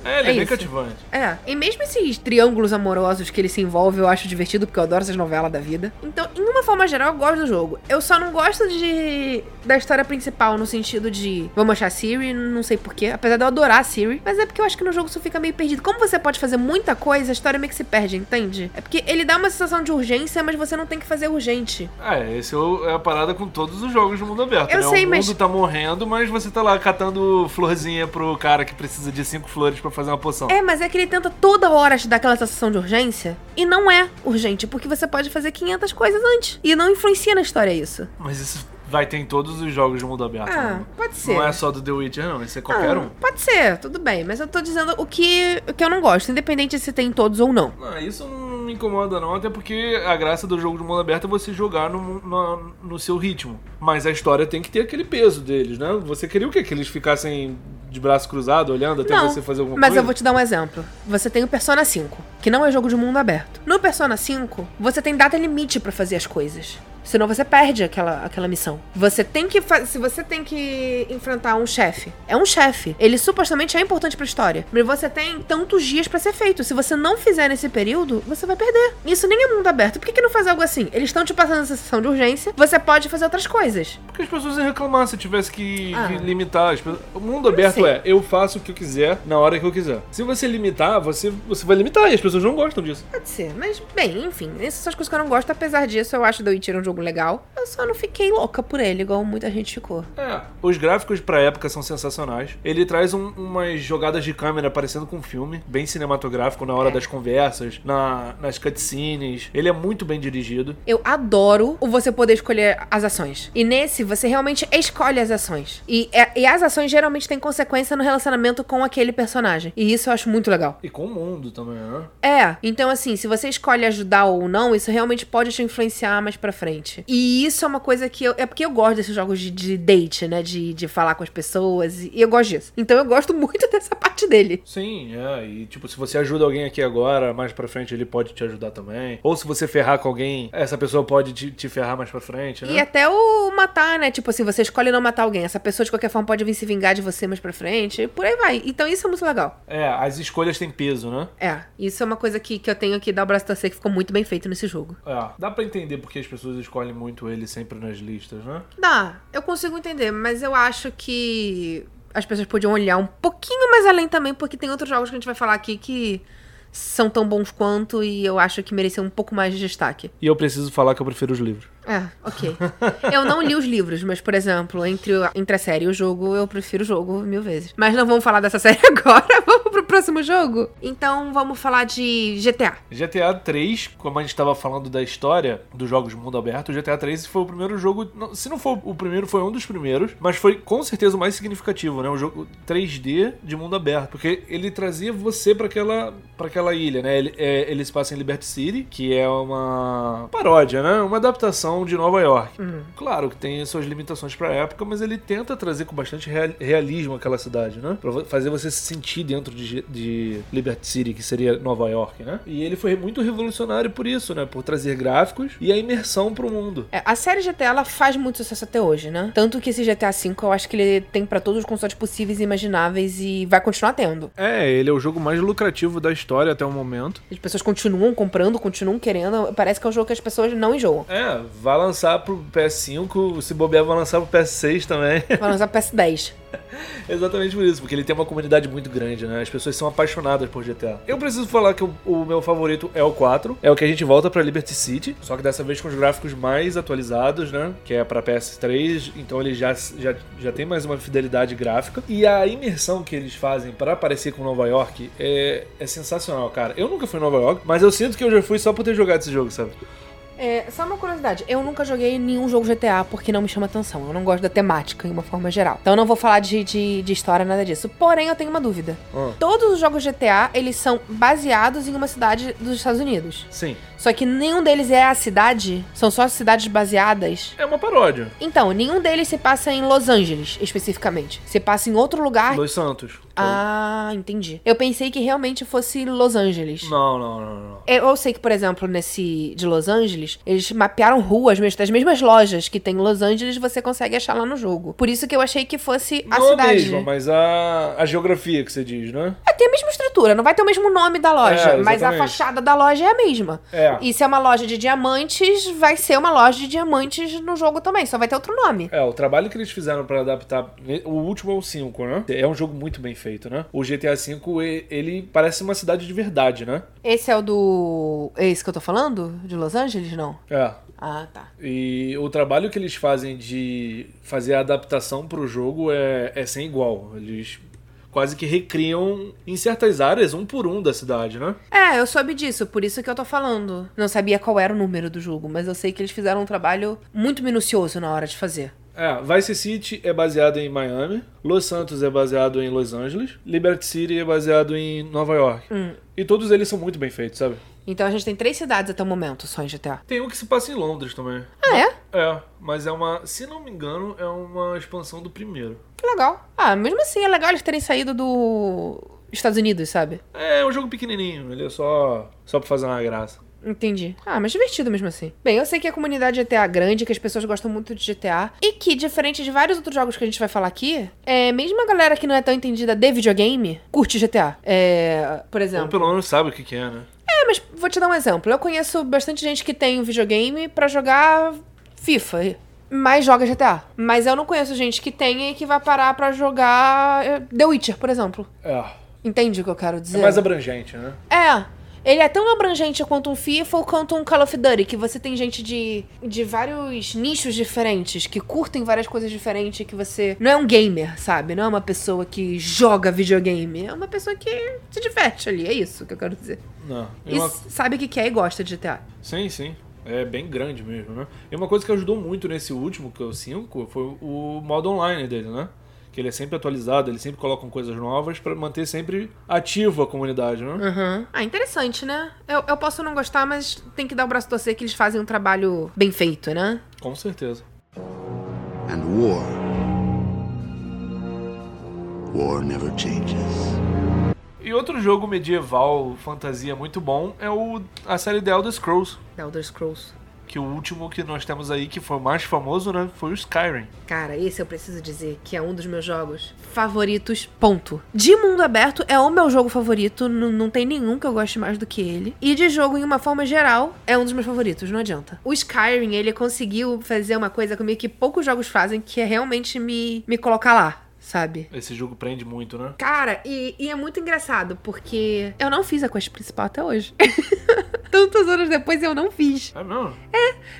[0.05, 0.49] É, ele é, bem isso.
[0.49, 0.95] cativante.
[1.11, 4.83] É, e mesmo esses triângulos amorosos que ele se envolve, eu acho divertido, porque eu
[4.83, 5.93] adoro essas novelas da vida.
[6.03, 7.79] Então, em uma forma geral, eu gosto do jogo.
[7.87, 12.33] Eu só não gosto de da história principal, no sentido de vamos achar a Siri,
[12.33, 14.83] não sei porquê, apesar de eu adorar a Siri, mas é porque eu acho que
[14.83, 15.81] no jogo isso fica meio perdido.
[15.83, 18.71] Como você pode fazer muita coisa, a história meio que se perde, entende?
[18.75, 21.87] É porque ele dá uma sensação de urgência, mas você não tem que fazer urgente.
[22.03, 24.71] É, esse é, o- é a parada com todos os jogos de mundo aberto.
[24.71, 24.87] Eu né?
[24.89, 28.73] sei, o mas- mundo tá morrendo, mas você tá lá catando florzinha pro cara que
[28.73, 30.47] precisa de cinco flores pra fazer uma poção.
[30.49, 33.65] É, mas é que ele tenta toda hora te dar aquela sensação de urgência, e
[33.65, 36.59] não é urgente, porque você pode fazer 500 coisas antes.
[36.63, 38.07] E não influencia na história isso.
[38.17, 40.49] Mas isso vai ter em todos os jogos de mundo aberto.
[40.49, 40.85] Ah, né?
[40.95, 41.33] pode ser.
[41.33, 42.41] Não é só do The Witcher, não.
[42.41, 43.09] Isso é qualquer Ah, um.
[43.09, 46.31] Pode ser, tudo bem, mas eu tô dizendo o que, o que eu não gosto,
[46.31, 47.73] independente se tem todos ou não.
[48.01, 48.38] Isso não
[48.79, 52.19] incomoda não, até porque a graça do jogo de mundo aberto é você jogar no,
[52.21, 53.59] no, no seu ritmo.
[53.79, 55.99] Mas a história tem que ter aquele peso deles, né?
[56.05, 56.63] Você queria o quê?
[56.63, 57.57] Que eles ficassem
[57.89, 59.99] de braço cruzado, olhando até não, você fazer alguma mas coisa?
[59.99, 60.85] eu vou te dar um exemplo.
[61.05, 63.61] Você tem o Persona 5, que não é jogo de mundo aberto.
[63.65, 66.79] No Persona 5, você tem data limite pra fazer as coisas.
[67.09, 68.79] Senão você perde aquela, aquela missão.
[68.95, 69.87] Você tem que fazer.
[69.87, 72.95] Se você tem que enfrentar um chefe, é um chefe.
[72.99, 74.63] Ele supostamente é importante pra história.
[74.71, 76.63] Mas você tem tantos dias pra ser feito.
[76.63, 78.93] Se você não fizer nesse período, você vai perder.
[79.03, 79.99] Isso nem é mundo aberto.
[79.99, 80.87] Por que, que não faz algo assim?
[80.93, 82.53] Eles estão te passando essa sessão de urgência.
[82.55, 83.99] Você pode fazer outras coisas.
[84.05, 86.09] Porque as pessoas iam reclamar se tivesse que, Ah.
[86.21, 86.73] limitar.
[86.75, 89.65] As pessoas- O mundo aberto é eu faço o que eu quiser na hora que
[89.65, 89.97] eu quiser.
[90.11, 93.03] Se você limitar, você, você vai limitar e as pessoas não gostam disso.
[93.11, 95.49] Pode ser, mas bem, enfim, essas são as coisas que eu não gosto.
[95.51, 97.47] Apesar disso, eu acho The Witcher um jogo legal.
[97.57, 100.03] Eu só não fiquei louca por ele, igual muita gente ficou.
[100.17, 102.57] É, os gráficos pra época são sensacionais.
[102.63, 106.89] Ele traz um- umas jogadas de câmera parecendo com um filme, bem cinematográfico na hora
[106.89, 106.91] É.
[106.91, 109.49] das conversas, na, nas cutscenes.
[109.53, 110.75] Ele é muito bem dirigido.
[110.87, 113.51] Eu adoro o você poder escolher as ações.
[113.53, 115.83] E nesse, você realmente escolhe as ações.
[115.87, 119.73] E, é- e as ações geralmente têm consequência no relacionamento com aquele personagem.
[119.75, 120.79] E isso eu acho muito legal.
[120.81, 122.03] E com o mundo também, né?
[122.21, 126.35] É, então assim, se você escolhe ajudar ou não, isso realmente pode te influenciar mais
[126.37, 126.78] pra frente.
[127.07, 128.33] E isso é uma coisa que eu.
[128.37, 130.41] É porque eu gosto desses jogos de, de date, né?
[130.41, 132.03] De, de falar com as pessoas.
[132.03, 132.73] E eu gosto disso.
[132.77, 134.61] Então eu gosto muito dessa parte dele.
[134.65, 135.45] Sim, é.
[135.45, 138.71] E tipo, se você ajuda alguém aqui agora, mais pra frente ele pode te ajudar
[138.71, 139.19] também.
[139.23, 142.65] Ou se você ferrar com alguém, essa pessoa pode te, te ferrar mais pra frente,
[142.65, 142.73] né?
[142.73, 144.11] E até o matar, né?
[144.11, 145.43] Tipo assim, você escolhe não matar alguém.
[145.43, 148.03] Essa pessoa de qualquer forma pode vir se vingar de você mais pra frente.
[148.03, 148.61] E por aí vai.
[148.65, 149.61] Então isso é muito legal.
[149.67, 151.27] É, as escolhas têm peso, né?
[151.39, 153.69] É, isso é uma coisa que, que eu tenho que dar o braço a torcer
[153.69, 154.95] que ficou muito bem feito nesse jogo.
[155.05, 158.61] É, dá pra entender porque as pessoas escolhem muito ele sempre nas listas, né?
[158.77, 163.85] Dá, eu consigo entender, mas eu acho que as pessoas podiam olhar um pouquinho mais
[163.87, 166.21] além também, porque tem outros jogos que a gente vai falar aqui que
[166.71, 170.11] são tão bons quanto e eu acho que mereciam um pouco mais de destaque.
[170.21, 171.67] E eu preciso falar que eu prefiro os livros.
[171.87, 172.55] É, ok.
[173.11, 176.35] Eu não li os livros, mas, por exemplo, entre, entre a série e o jogo,
[176.35, 177.73] eu prefiro o jogo mil vezes.
[177.75, 180.69] Mas não vamos falar dessa série agora, vamos próximo jogo?
[180.81, 182.77] Então vamos falar de GTA.
[182.91, 186.73] GTA 3, como a gente estava falando da história dos jogos de mundo aberto, o
[186.73, 190.11] GTA 3 foi o primeiro jogo, se não for o primeiro, foi um dos primeiros,
[190.19, 192.09] mas foi com certeza o mais significativo, né?
[192.09, 197.01] O jogo 3D de mundo aberto, porque ele trazia você para aquela para aquela ilha,
[197.01, 197.17] né?
[197.17, 201.01] Ele, é, ele se passa em Liberty City, que é uma paródia, né?
[201.01, 202.53] Uma adaptação de Nova York.
[202.95, 207.15] Claro que tem suas limitações pra época, mas ele tenta trazer com bastante real- realismo
[207.15, 207.97] aquela cidade, né?
[207.99, 212.39] Pra fazer você se sentir dentro de, de Liberty City, que seria Nova York, né?
[212.45, 214.45] E ele foi muito revolucionário por isso, né?
[214.45, 216.87] Por trazer gráficos e a imersão pro mundo.
[216.91, 219.31] É, a série GTA ela faz muito sucesso até hoje, né?
[219.33, 222.39] Tanto que esse GTA V eu acho que ele tem pra todos os consoles possíveis
[222.39, 224.31] e imagináveis e vai continuar tendo.
[224.35, 227.21] É, ele é o jogo mais lucrativo da história até o momento.
[227.31, 229.53] As pessoas continuam comprando, continuam querendo.
[229.55, 231.05] Parece que é um jogo que as pessoas não enjoam.
[231.09, 235.23] É, vai lançar pro PS5, se bobear vai lançar pro PS6 também.
[235.39, 236.33] Vai lançar PS10.
[237.07, 239.41] Exatamente por isso, porque ele tem uma comunidade muito grande, né?
[239.41, 240.99] As pessoas são apaixonadas por GTA.
[241.07, 243.87] Eu preciso falar que o, o meu favorito é o 4, é o que a
[243.87, 247.73] gente volta pra Liberty City, só que dessa vez com os gráficos mais atualizados, né?
[247.83, 252.03] Que é pra PS3, então ele já, já, já tem mais uma fidelidade gráfica.
[252.07, 256.73] E a imersão que eles fazem pra aparecer com Nova York é, é sensacional, cara.
[256.77, 258.83] Eu nunca fui em Nova York, mas eu sinto que eu já fui só por
[258.83, 259.71] ter jogado esse jogo, sabe?
[260.39, 264.07] É, só uma curiosidade, eu nunca joguei nenhum jogo GTA porque não me chama atenção.
[264.07, 265.77] Eu não gosto da temática em uma forma geral.
[265.81, 267.89] Então eu não vou falar de, de, de história, nada disso.
[267.89, 268.97] Porém, eu tenho uma dúvida.
[269.13, 269.33] Ah.
[269.37, 273.45] Todos os jogos GTA, eles são baseados em uma cidade dos Estados Unidos.
[273.51, 273.75] Sim.
[273.99, 277.53] Só que nenhum deles é a cidade, são só cidades baseadas.
[277.57, 278.31] É uma paródia.
[278.39, 281.41] Então, nenhum deles se passa em Los Angeles, especificamente.
[281.45, 282.55] Se passa em outro lugar.
[282.55, 283.19] Los Santos.
[283.35, 284.61] Ah, entendi.
[284.65, 286.89] Eu pensei que realmente fosse Los Angeles.
[286.89, 287.77] Não, não, não, não.
[287.87, 292.21] Eu, sei que, por exemplo, nesse de Los Angeles, eles mapearam ruas mesmo, das mesmas
[292.21, 294.93] lojas que tem em Los Angeles, você consegue achar lá no jogo.
[294.93, 296.73] Por isso que eu achei que fosse a não cidade.
[296.73, 299.35] mesmo, mas a, a geografia que você diz, né?
[299.47, 302.03] É, tem a mesma estrutura, não vai ter o mesmo nome da loja, É, mas
[302.03, 303.61] a fachada da loja é a mesma.
[303.71, 303.88] É.
[304.01, 307.81] E se é uma loja de diamantes, vai ser uma loja de diamantes no jogo
[307.81, 308.89] também, só vai ter outro nome.
[308.91, 310.73] É, o trabalho que eles fizeram pra adaptar.
[311.05, 312.23] O último é o 5, né?
[312.29, 313.65] É um jogo muito bem feito, né?
[313.71, 316.83] O GTA V, ele parece uma cidade de verdade, né?
[317.03, 318.31] Esse é o do.
[318.35, 319.39] É esse que eu tô falando?
[319.43, 320.11] De Los Angeles?
[320.13, 320.37] Não.
[320.49, 320.71] É.
[321.01, 321.47] Ah, tá.
[321.61, 326.65] E o trabalho que eles fazem de fazer a adaptação pro jogo é, é sem
[326.65, 327.13] igual.
[327.15, 327.57] Eles
[328.11, 331.55] quase que recriam em certas áreas um por um da cidade, né?
[331.71, 333.89] É, eu soube disso, por isso que eu tô falando.
[333.95, 336.45] Não sabia qual era o número do jogo, mas eu sei que eles fizeram um
[336.45, 338.71] trabalho muito minucioso na hora de fazer.
[338.95, 343.85] É, Vice City é baseado em Miami, Los Santos é baseado em Los Angeles, Liberty
[343.85, 345.67] City é baseado em Nova York.
[346.17, 347.55] E todos eles são muito bem feitos, sabe?
[347.89, 350.01] Então a gente tem três cidades até o momento só em GTA.
[350.05, 351.43] Tem um que se passa em Londres também.
[351.63, 351.93] Ah, é?
[352.13, 355.79] É, mas é uma, se não me engano, é uma expansão do primeiro.
[355.97, 356.47] Que legal.
[356.55, 360.21] Ah, mesmo assim, é legal eles terem saído do Estados Unidos, sabe?
[360.35, 363.39] É, é um jogo pequenininho, ele é só só para fazer uma graça.
[363.65, 364.15] Entendi.
[364.25, 365.33] Ah, mas divertido mesmo assim.
[365.43, 368.13] Bem, eu sei que a comunidade GTA é grande, que as pessoas gostam muito de
[368.13, 368.51] GTA.
[368.61, 371.81] E que, diferente de vários outros jogos que a gente vai falar aqui, é, mesmo
[371.81, 374.57] a galera que não é tão entendida de videogame, curte GTA.
[374.63, 375.89] É, por Ou exemplo.
[375.89, 377.01] pelo menos sabe o que, que é, né?
[377.41, 378.51] É, mas vou te dar um exemplo.
[378.51, 381.53] Eu conheço bastante gente que tem um videogame pra jogar
[381.95, 382.55] FIFA.
[382.89, 383.83] Mas joga GTA.
[383.95, 387.65] Mas eu não conheço gente que tenha e que vai parar pra jogar eh, The
[387.65, 388.47] Witcher, por exemplo.
[388.63, 388.83] É.
[389.23, 390.17] Entende o que eu quero É dizer?
[390.21, 391.13] mais abrangente, né?
[391.29, 391.65] É.
[392.03, 395.19] Ele é tão abrangente quanto um FIFA ou quanto um Call of Duty, que você
[395.19, 400.35] tem gente de, de vários nichos diferentes, que curtem várias coisas diferentes, que você.
[400.39, 401.55] Não é um gamer, sabe?
[401.55, 403.85] Não é uma pessoa que joga videogame.
[403.85, 404.49] É uma pessoa que
[404.89, 405.67] se diverte ali.
[405.67, 406.59] É isso que eu quero dizer.
[406.87, 407.07] Não.
[407.25, 409.01] E E uma- sabe o que que é e gosta de GTA.
[409.21, 409.75] Sim, sim.
[410.05, 411.27] É bem grande mesmo, né?
[411.51, 414.89] E uma coisa que ajudou muito nesse último, que é o 5, foi o modo
[414.89, 415.67] online dele, né?
[416.11, 420.07] Que ele é sempre atualizado, eles sempre colocam coisas novas pra manter sempre ativo a
[420.07, 420.71] comunidade, né?
[420.73, 421.27] Uhum.
[421.31, 422.31] Ah, interessante, né?
[422.47, 424.93] Eu, eu posso não gostar, mas tem que dar o braço a torcer que eles
[424.93, 426.81] fazem um trabalho bem feito, né?
[426.99, 427.63] Com certeza.
[428.89, 429.43] And war.
[432.33, 433.37] War never changes.
[434.61, 439.17] E outro jogo medieval, fantasia muito bom, é o a série The Elder Scrolls.
[439.35, 440.13] The Elder Scrolls.
[440.49, 443.07] Que o último que nós temos aí, que foi o mais famoso, né?
[443.17, 443.85] Foi o Skyrim.
[444.07, 448.01] Cara, esse eu preciso dizer que é um dos meus jogos favoritos, ponto.
[448.11, 451.59] De mundo aberto é o meu jogo favorito, n- não tem nenhum que eu goste
[451.59, 452.35] mais do que ele.
[452.41, 455.39] E de jogo, em uma forma geral, é um dos meus favoritos, não adianta.
[455.45, 459.77] O Skyrim, ele conseguiu fazer uma coisa comigo que poucos jogos fazem, que é realmente
[459.77, 461.69] me, me colocar lá, sabe?
[461.71, 462.95] Esse jogo prende muito, né?
[462.97, 467.13] Cara, e, e é muito engraçado, porque eu não fiz a quest principal até hoje.
[468.11, 469.71] Tantos anos depois eu não fiz.
[469.75, 470.13] É não?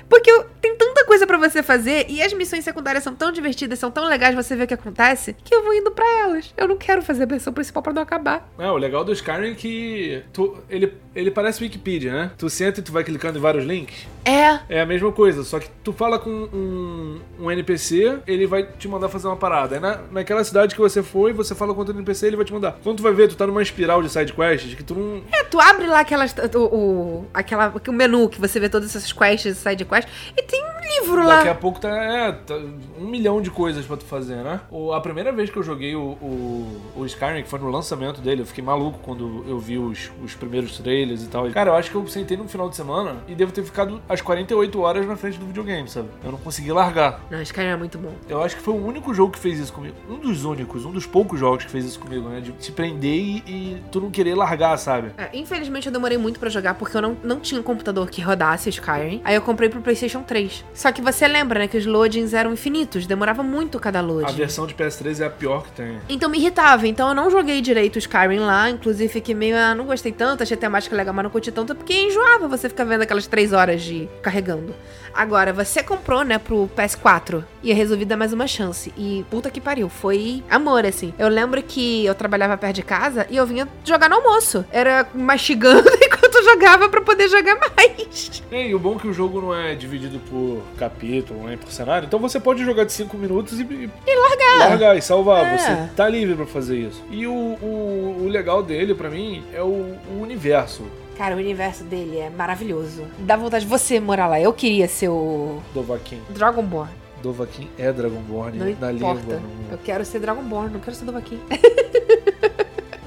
[0.08, 3.78] Porque eu- tem tanta coisa pra você fazer e as missões secundárias são tão divertidas,
[3.78, 6.52] são tão legais você ver o que acontece, que eu vou indo pra elas.
[6.56, 8.48] Eu não quero fazer a missão principal pra não acabar.
[8.58, 12.30] É, o legal do Skyrim é que tu, ele, ele parece Wikipedia, né?
[12.38, 14.06] Tu senta e tu vai clicando em vários links.
[14.24, 14.60] É.
[14.68, 18.86] É a mesma coisa, só que tu fala com um, um NPC, ele vai te
[18.86, 19.74] mandar fazer uma parada.
[19.76, 22.52] Aí na, naquela cidade que você foi, você fala com outro NPC, ele vai te
[22.52, 22.78] mandar.
[22.82, 25.22] Quando tu vai ver, tu tá numa espiral de side quests que tu não.
[25.32, 29.12] É, tu abre lá aquelas, o, o, aquela, o menu que você vê todas essas
[29.12, 31.36] quests, side quests, e tem um livro lá.
[31.38, 32.54] Daqui a pouco tá, é, tá
[32.98, 34.60] um milhão de coisas pra tu fazer, né?
[34.70, 38.20] O- a primeira vez que eu joguei o, o, o Skyrim, que foi no lançamento
[38.20, 41.50] dele, eu fiquei maluco quando eu vi os, os primeiros trailers e tal.
[41.50, 44.20] Cara, eu acho que eu sentei no final de semana e devo ter ficado as
[44.20, 46.08] 48 horas na frente do videogame, sabe?
[46.24, 47.20] Eu não consegui largar.
[47.30, 48.12] Não, Skyrim é muito bom.
[48.28, 49.94] Eu acho que foi o único jogo que fez isso comigo.
[50.08, 52.40] Um dos únicos, um dos poucos jogos que fez isso comigo, né?
[52.40, 55.12] De te prender e, e tu não querer largar, sabe?
[55.16, 58.20] É, infelizmente eu demorei muito pra jogar porque eu não, não tinha um computador que
[58.20, 59.20] rodasse Skyrim.
[59.24, 60.64] Aí eu comprei pro PlayStation 3.
[60.74, 64.34] Só que você lembra, né, que os loadings eram infinitos, demorava muito cada A loading.
[64.34, 65.98] versão de PS3 é a pior que tem.
[66.08, 69.74] Então me irritava, então eu não joguei direito o Skyrim lá, inclusive fiquei meio, ah,
[69.74, 72.84] não gostei tanto, achei a temática legal, mas não curti tanto, porque enjoava você ficar
[72.84, 74.74] vendo aquelas três horas de carregando.
[75.14, 79.50] Agora, você comprou, né, pro PS4, e eu resolvi dar mais uma chance, e puta
[79.50, 81.12] que pariu, foi amor, assim.
[81.18, 85.06] Eu lembro que eu trabalhava perto de casa, e eu vinha jogar no almoço, era
[85.14, 88.42] mastigando enquanto eu jogava pra poder jogar mais.
[88.50, 91.70] É, e o bom é que o jogo não é dividido por capítulo, nem por
[91.70, 92.06] cenário.
[92.06, 94.68] Então você pode jogar de 5 minutos e, e, E largar.
[94.70, 95.44] largar e salvar.
[95.44, 95.58] É.
[95.58, 97.02] Você tá livre pra fazer isso.
[97.10, 99.66] E o, o, o legal dele, pra mim, é o,
[100.10, 100.84] o universo
[101.20, 103.04] Cara, o universo dele é maravilhoso.
[103.18, 104.40] Dá vontade de você morar lá.
[104.40, 106.18] Eu queria ser o do Vaquim.
[106.30, 106.90] Dragonborn.
[107.22, 109.20] Dovaquim é Dragonborn Não na importa.
[109.20, 109.42] língua.
[109.70, 111.38] Eu quero ser Dragonborn, não quero ser Dovahkiin.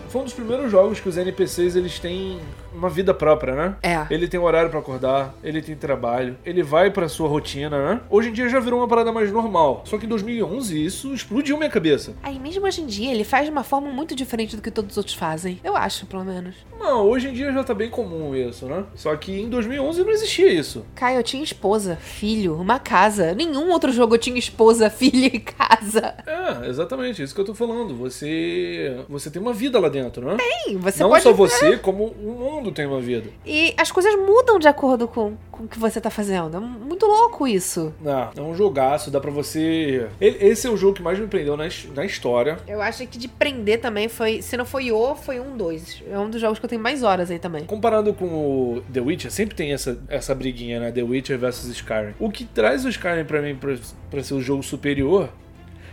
[0.09, 2.39] Foi um dos primeiros jogos que os NPCs eles têm
[2.73, 3.75] uma vida própria, né?
[3.81, 4.05] É.
[4.09, 8.01] Ele tem horário pra acordar, ele tem trabalho, ele vai pra sua rotina, né?
[8.09, 9.83] Hoje em dia já virou uma parada mais normal.
[9.85, 12.13] Só que em 2011 isso explodiu minha cabeça.
[12.23, 14.91] Aí mesmo hoje em dia ele faz de uma forma muito diferente do que todos
[14.91, 15.59] os outros fazem.
[15.63, 16.55] Eu acho, pelo menos.
[16.79, 18.83] Não, hoje em dia já tá bem comum isso, né?
[18.95, 20.85] Só que em 2011 não existia isso.
[20.95, 23.33] Caio, eu tinha esposa, filho, uma casa.
[23.33, 26.15] Nenhum outro jogo eu tinha esposa, filho e casa.
[26.25, 27.95] É, exatamente, isso que eu tô falando.
[27.95, 30.37] Você você tem uma vida lá dentro, né?
[30.65, 33.29] Sim, você não pode só você, como o mundo tem uma vida.
[33.45, 36.57] E as coisas mudam de acordo com, com o que você tá fazendo.
[36.57, 37.93] É muito louco isso.
[38.01, 40.07] Não, é um jogaço, dá pra você.
[40.19, 42.57] Esse é o jogo que mais me prendeu na, na história.
[42.67, 44.41] Eu acho que de prender também foi.
[44.41, 46.01] Se não foi o, foi um dois.
[46.09, 47.65] É um dos jogos que eu tenho mais horas aí também.
[47.65, 50.91] Comparando com o The Witcher, sempre tem essa, essa briguinha, né?
[50.91, 52.13] The Witcher versus Skyrim.
[52.19, 53.75] O que traz o Skyrim pra mim pra,
[54.09, 55.29] pra ser o jogo superior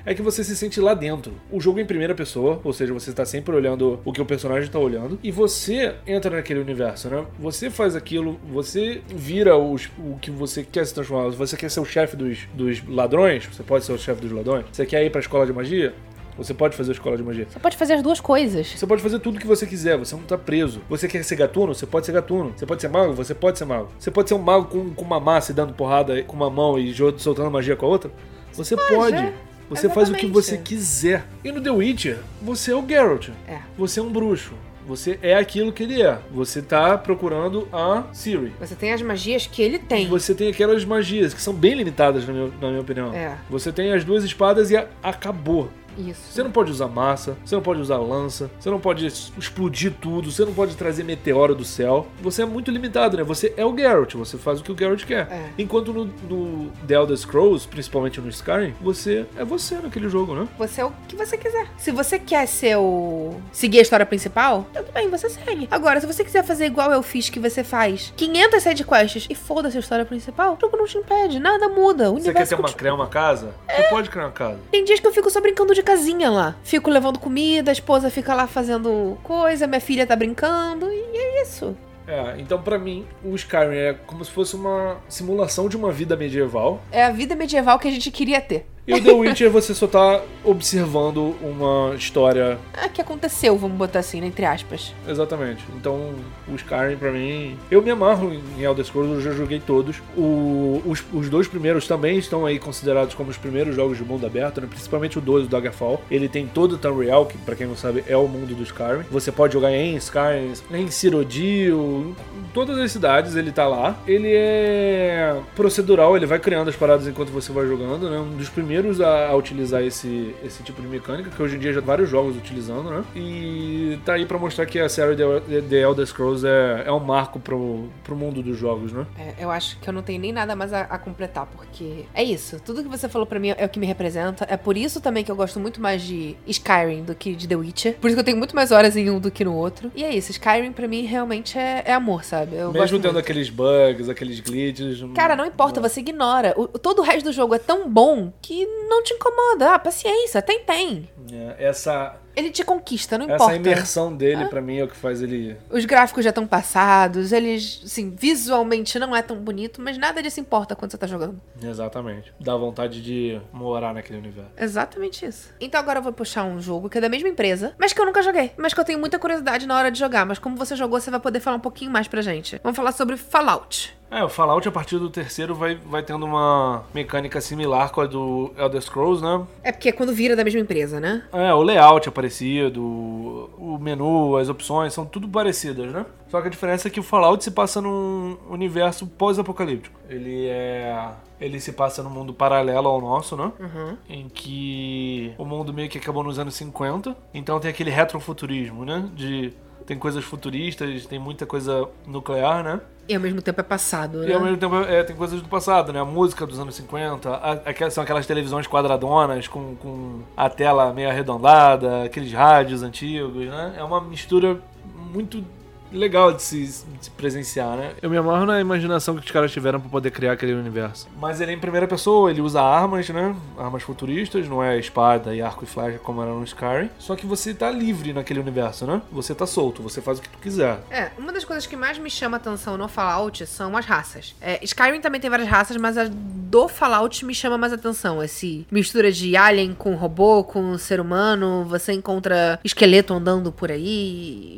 [0.04, 1.32] é que você se sente lá dentro.
[1.50, 4.24] O jogo é em primeira pessoa, ou seja, você está sempre olhando o que o
[4.26, 7.24] personagem tá olhando, e você entra naquele universo, né?
[7.38, 11.28] Você faz aquilo, você vira os- o que você quer se transformar.
[11.30, 14.64] Você quer ser o chefe dos, dos ladrões, você pode ser o chefe dos ladrões.
[14.72, 15.92] Você quer ir pra escola de magia?
[16.38, 17.46] Você pode fazer a escola de magia.
[17.50, 18.68] Você pode fazer as duas coisas.
[18.68, 20.80] Você pode fazer tudo que você quiser, você não tá preso.
[20.88, 21.74] Você quer ser gatuno?
[21.74, 22.54] Você pode ser gatuno.
[22.56, 23.12] Você pode ser mago?
[23.12, 23.88] Você pode ser mago.
[23.98, 26.78] Você pode ser um mago com, com uma massa e dando porrada com uma mão
[26.78, 28.10] e soltando magia com a outra?
[28.54, 29.16] Você pode.
[29.16, 29.34] é.
[29.70, 30.32] Você faz o que Exatamente.
[30.32, 31.24] você quiser.
[31.44, 33.28] E no The Witcher, você é o Geralt.
[33.48, 33.58] É.
[33.78, 34.52] Você é um bruxo.
[34.86, 36.18] Você é aquilo que ele é.
[36.32, 38.52] Você tá procurando a Siri.
[38.58, 40.08] Você tem as magias que ele tem.
[40.08, 43.14] Você tem aquelas magias que são bem limitadas, na minha, na minha opinião.
[43.14, 43.36] É.
[43.48, 45.70] Você tem as duas espadas e a- acabou.
[45.98, 46.20] Isso.
[46.30, 50.30] Você não pode usar massa, você não pode usar lança, você não pode explodir tudo,
[50.30, 52.06] você não pode trazer meteoro do céu.
[52.20, 53.22] Você é muito limitado, né?
[53.22, 55.28] Você é o Geralt, você faz o que o Geralt quer.
[55.30, 55.50] É.
[55.58, 60.48] Enquanto no, no The Elder Scrolls, principalmente no Skyrim, você é você naquele jogo, né?
[60.58, 61.66] Você é o que você quiser.
[61.76, 63.34] Se você quer ser o.
[63.52, 65.68] seguir a história principal, tudo bem, você segue.
[65.70, 69.76] Agora, se você quiser fazer igual eu fiz, que você faz 500 sidequests e foda-se
[69.76, 72.10] a história principal, o jogo não te impede, nada muda.
[72.10, 73.54] O Você quer ter uma, criar uma casa?
[73.68, 74.58] Você pode criar uma casa.
[74.70, 76.56] Tem dias que eu fico só brincando de casinha lá.
[76.62, 81.42] Fico levando comida, a esposa fica lá fazendo coisa, minha filha tá brincando, e é
[81.42, 81.76] isso.
[82.06, 86.16] É, então pra mim, o Skyrim é como se fosse uma simulação de uma vida
[86.16, 86.82] medieval.
[86.90, 88.66] É a vida medieval que a gente queria ter.
[88.90, 93.98] E o The Witcher você só tá observando uma história É que aconteceu, vamos botar
[94.00, 94.94] assim, né, entre aspas.
[95.08, 95.64] Exatamente.
[95.76, 96.12] Então,
[96.48, 97.56] o Skyrim pra mim.
[97.70, 99.96] Eu me amarro em Elder Scrolls, eu já joguei todos.
[100.16, 104.26] O- os, os dois primeiros também estão aí considerados como os primeiros jogos de mundo
[104.26, 104.66] aberto, né?
[104.68, 106.02] principalmente o 2, o Daggerfall.
[106.10, 109.04] Ele tem todo o Tamriel, que pra quem não sabe é o mundo do Skyrim.
[109.10, 113.98] Você pode jogar em Skyrim, em Cyrodiil, em todas as cidades ele tá lá.
[114.06, 118.18] Ele é procedural, ele vai criando as paradas enquanto você vai jogando, né?
[118.18, 121.72] Um dos primeiros a, a utilizar esse, esse tipo de mecânica, que hoje em dia
[121.72, 123.04] já vários jogos utilizando, né?
[123.14, 127.00] E tá aí pra mostrar que a série The, The Elder Scrolls é, é um
[127.00, 129.06] marco pro, pro mundo dos jogos, né?
[129.18, 132.22] É, eu acho que eu não tenho nem nada mais a, a completar, porque é
[132.22, 132.60] isso.
[132.64, 134.46] Tudo que você falou pra mim é o que me representa.
[134.48, 137.56] É por isso também que eu gosto muito mais de Skyrim do que de The
[137.56, 137.96] Witcher.
[138.00, 139.90] Por isso que eu tenho muito mais horas em um do que no outro.
[139.94, 142.56] E é isso, Skyrim pra mim realmente é, é amor, sabe?
[142.56, 143.24] Eu gosto Mesmo tendo muito.
[143.24, 145.00] aqueles bugs, aqueles glitches.
[145.14, 146.54] Cara, não importa, você ignora.
[146.56, 149.74] O, todo o resto do jogo é tão bom que não te incomoda.
[149.74, 151.08] Ah, paciência, tem, tem.
[151.32, 153.56] É, essa, Ele te conquista, não essa importa.
[153.56, 155.56] imersão dele, pra mim, é o que faz ele.
[155.70, 160.40] Os gráficos já estão passados, eles, assim, visualmente não é tão bonito, mas nada disso
[160.40, 161.40] importa quando você tá jogando.
[161.62, 162.32] Exatamente.
[162.40, 164.50] Dá vontade de morar naquele universo.
[164.58, 165.50] Exatamente isso.
[165.60, 168.06] Então agora eu vou puxar um jogo que é da mesma empresa, mas que eu
[168.06, 170.24] nunca joguei, mas que eu tenho muita curiosidade na hora de jogar.
[170.26, 172.60] Mas como você jogou, você vai poder falar um pouquinho mais pra gente.
[172.62, 173.96] Vamos falar sobre Fallout.
[174.10, 178.06] É, o Fallout a partir do terceiro vai, vai tendo uma mecânica similar com a
[178.06, 179.46] do Elder Scrolls, né?
[179.62, 181.22] É porque é quando vira da mesma empresa, né?
[181.32, 186.04] É, o layout é parecido, o menu, as opções são tudo parecidas, né?
[186.28, 189.98] Só que a diferença é que o Fallout se passa num universo pós-apocalíptico.
[190.08, 191.10] Ele é.
[191.40, 193.50] Ele se passa num mundo paralelo ao nosso, né?
[193.58, 193.96] Uhum.
[194.08, 197.16] Em que o mundo meio que acabou nos anos 50.
[197.34, 199.08] Então tem aquele retrofuturismo, né?
[199.14, 199.52] De.
[199.86, 202.80] Tem coisas futuristas, tem muita coisa nuclear, né?
[203.10, 204.28] E ao mesmo tempo é passado, né?
[204.28, 206.00] E ao mesmo tempo é, tem coisas do passado, né?
[206.00, 210.92] A música dos anos 50, a- aquelas, são aquelas televisões quadradonas com, com a tela
[210.92, 213.74] meio arredondada, aqueles rádios antigos, né?
[213.76, 214.60] É uma mistura
[215.12, 215.44] muito
[215.92, 217.92] legal de se, de se presenciar, né?
[218.00, 221.08] Eu me amarro na imaginação que os caras tiveram pra poder criar aquele universo.
[221.18, 223.34] Mas ele é em primeira pessoa, ele usa armas, né?
[223.58, 226.90] Armas futuristas, não é espada e arco e flecha como era no Skyrim.
[226.98, 229.00] Só que você tá livre naquele universo, né?
[229.12, 230.80] Você tá solto, você faz o que tu quiser.
[230.90, 234.34] É, uma das coisas que mais me chama atenção no Fallout são as raças.
[234.40, 236.08] É, Skyrim também tem várias raças, mas a
[236.50, 238.22] do Fallout me chama mais atenção.
[238.22, 243.80] Esse mistura de alien com robô, com ser humano, você encontra esqueleto andando por aí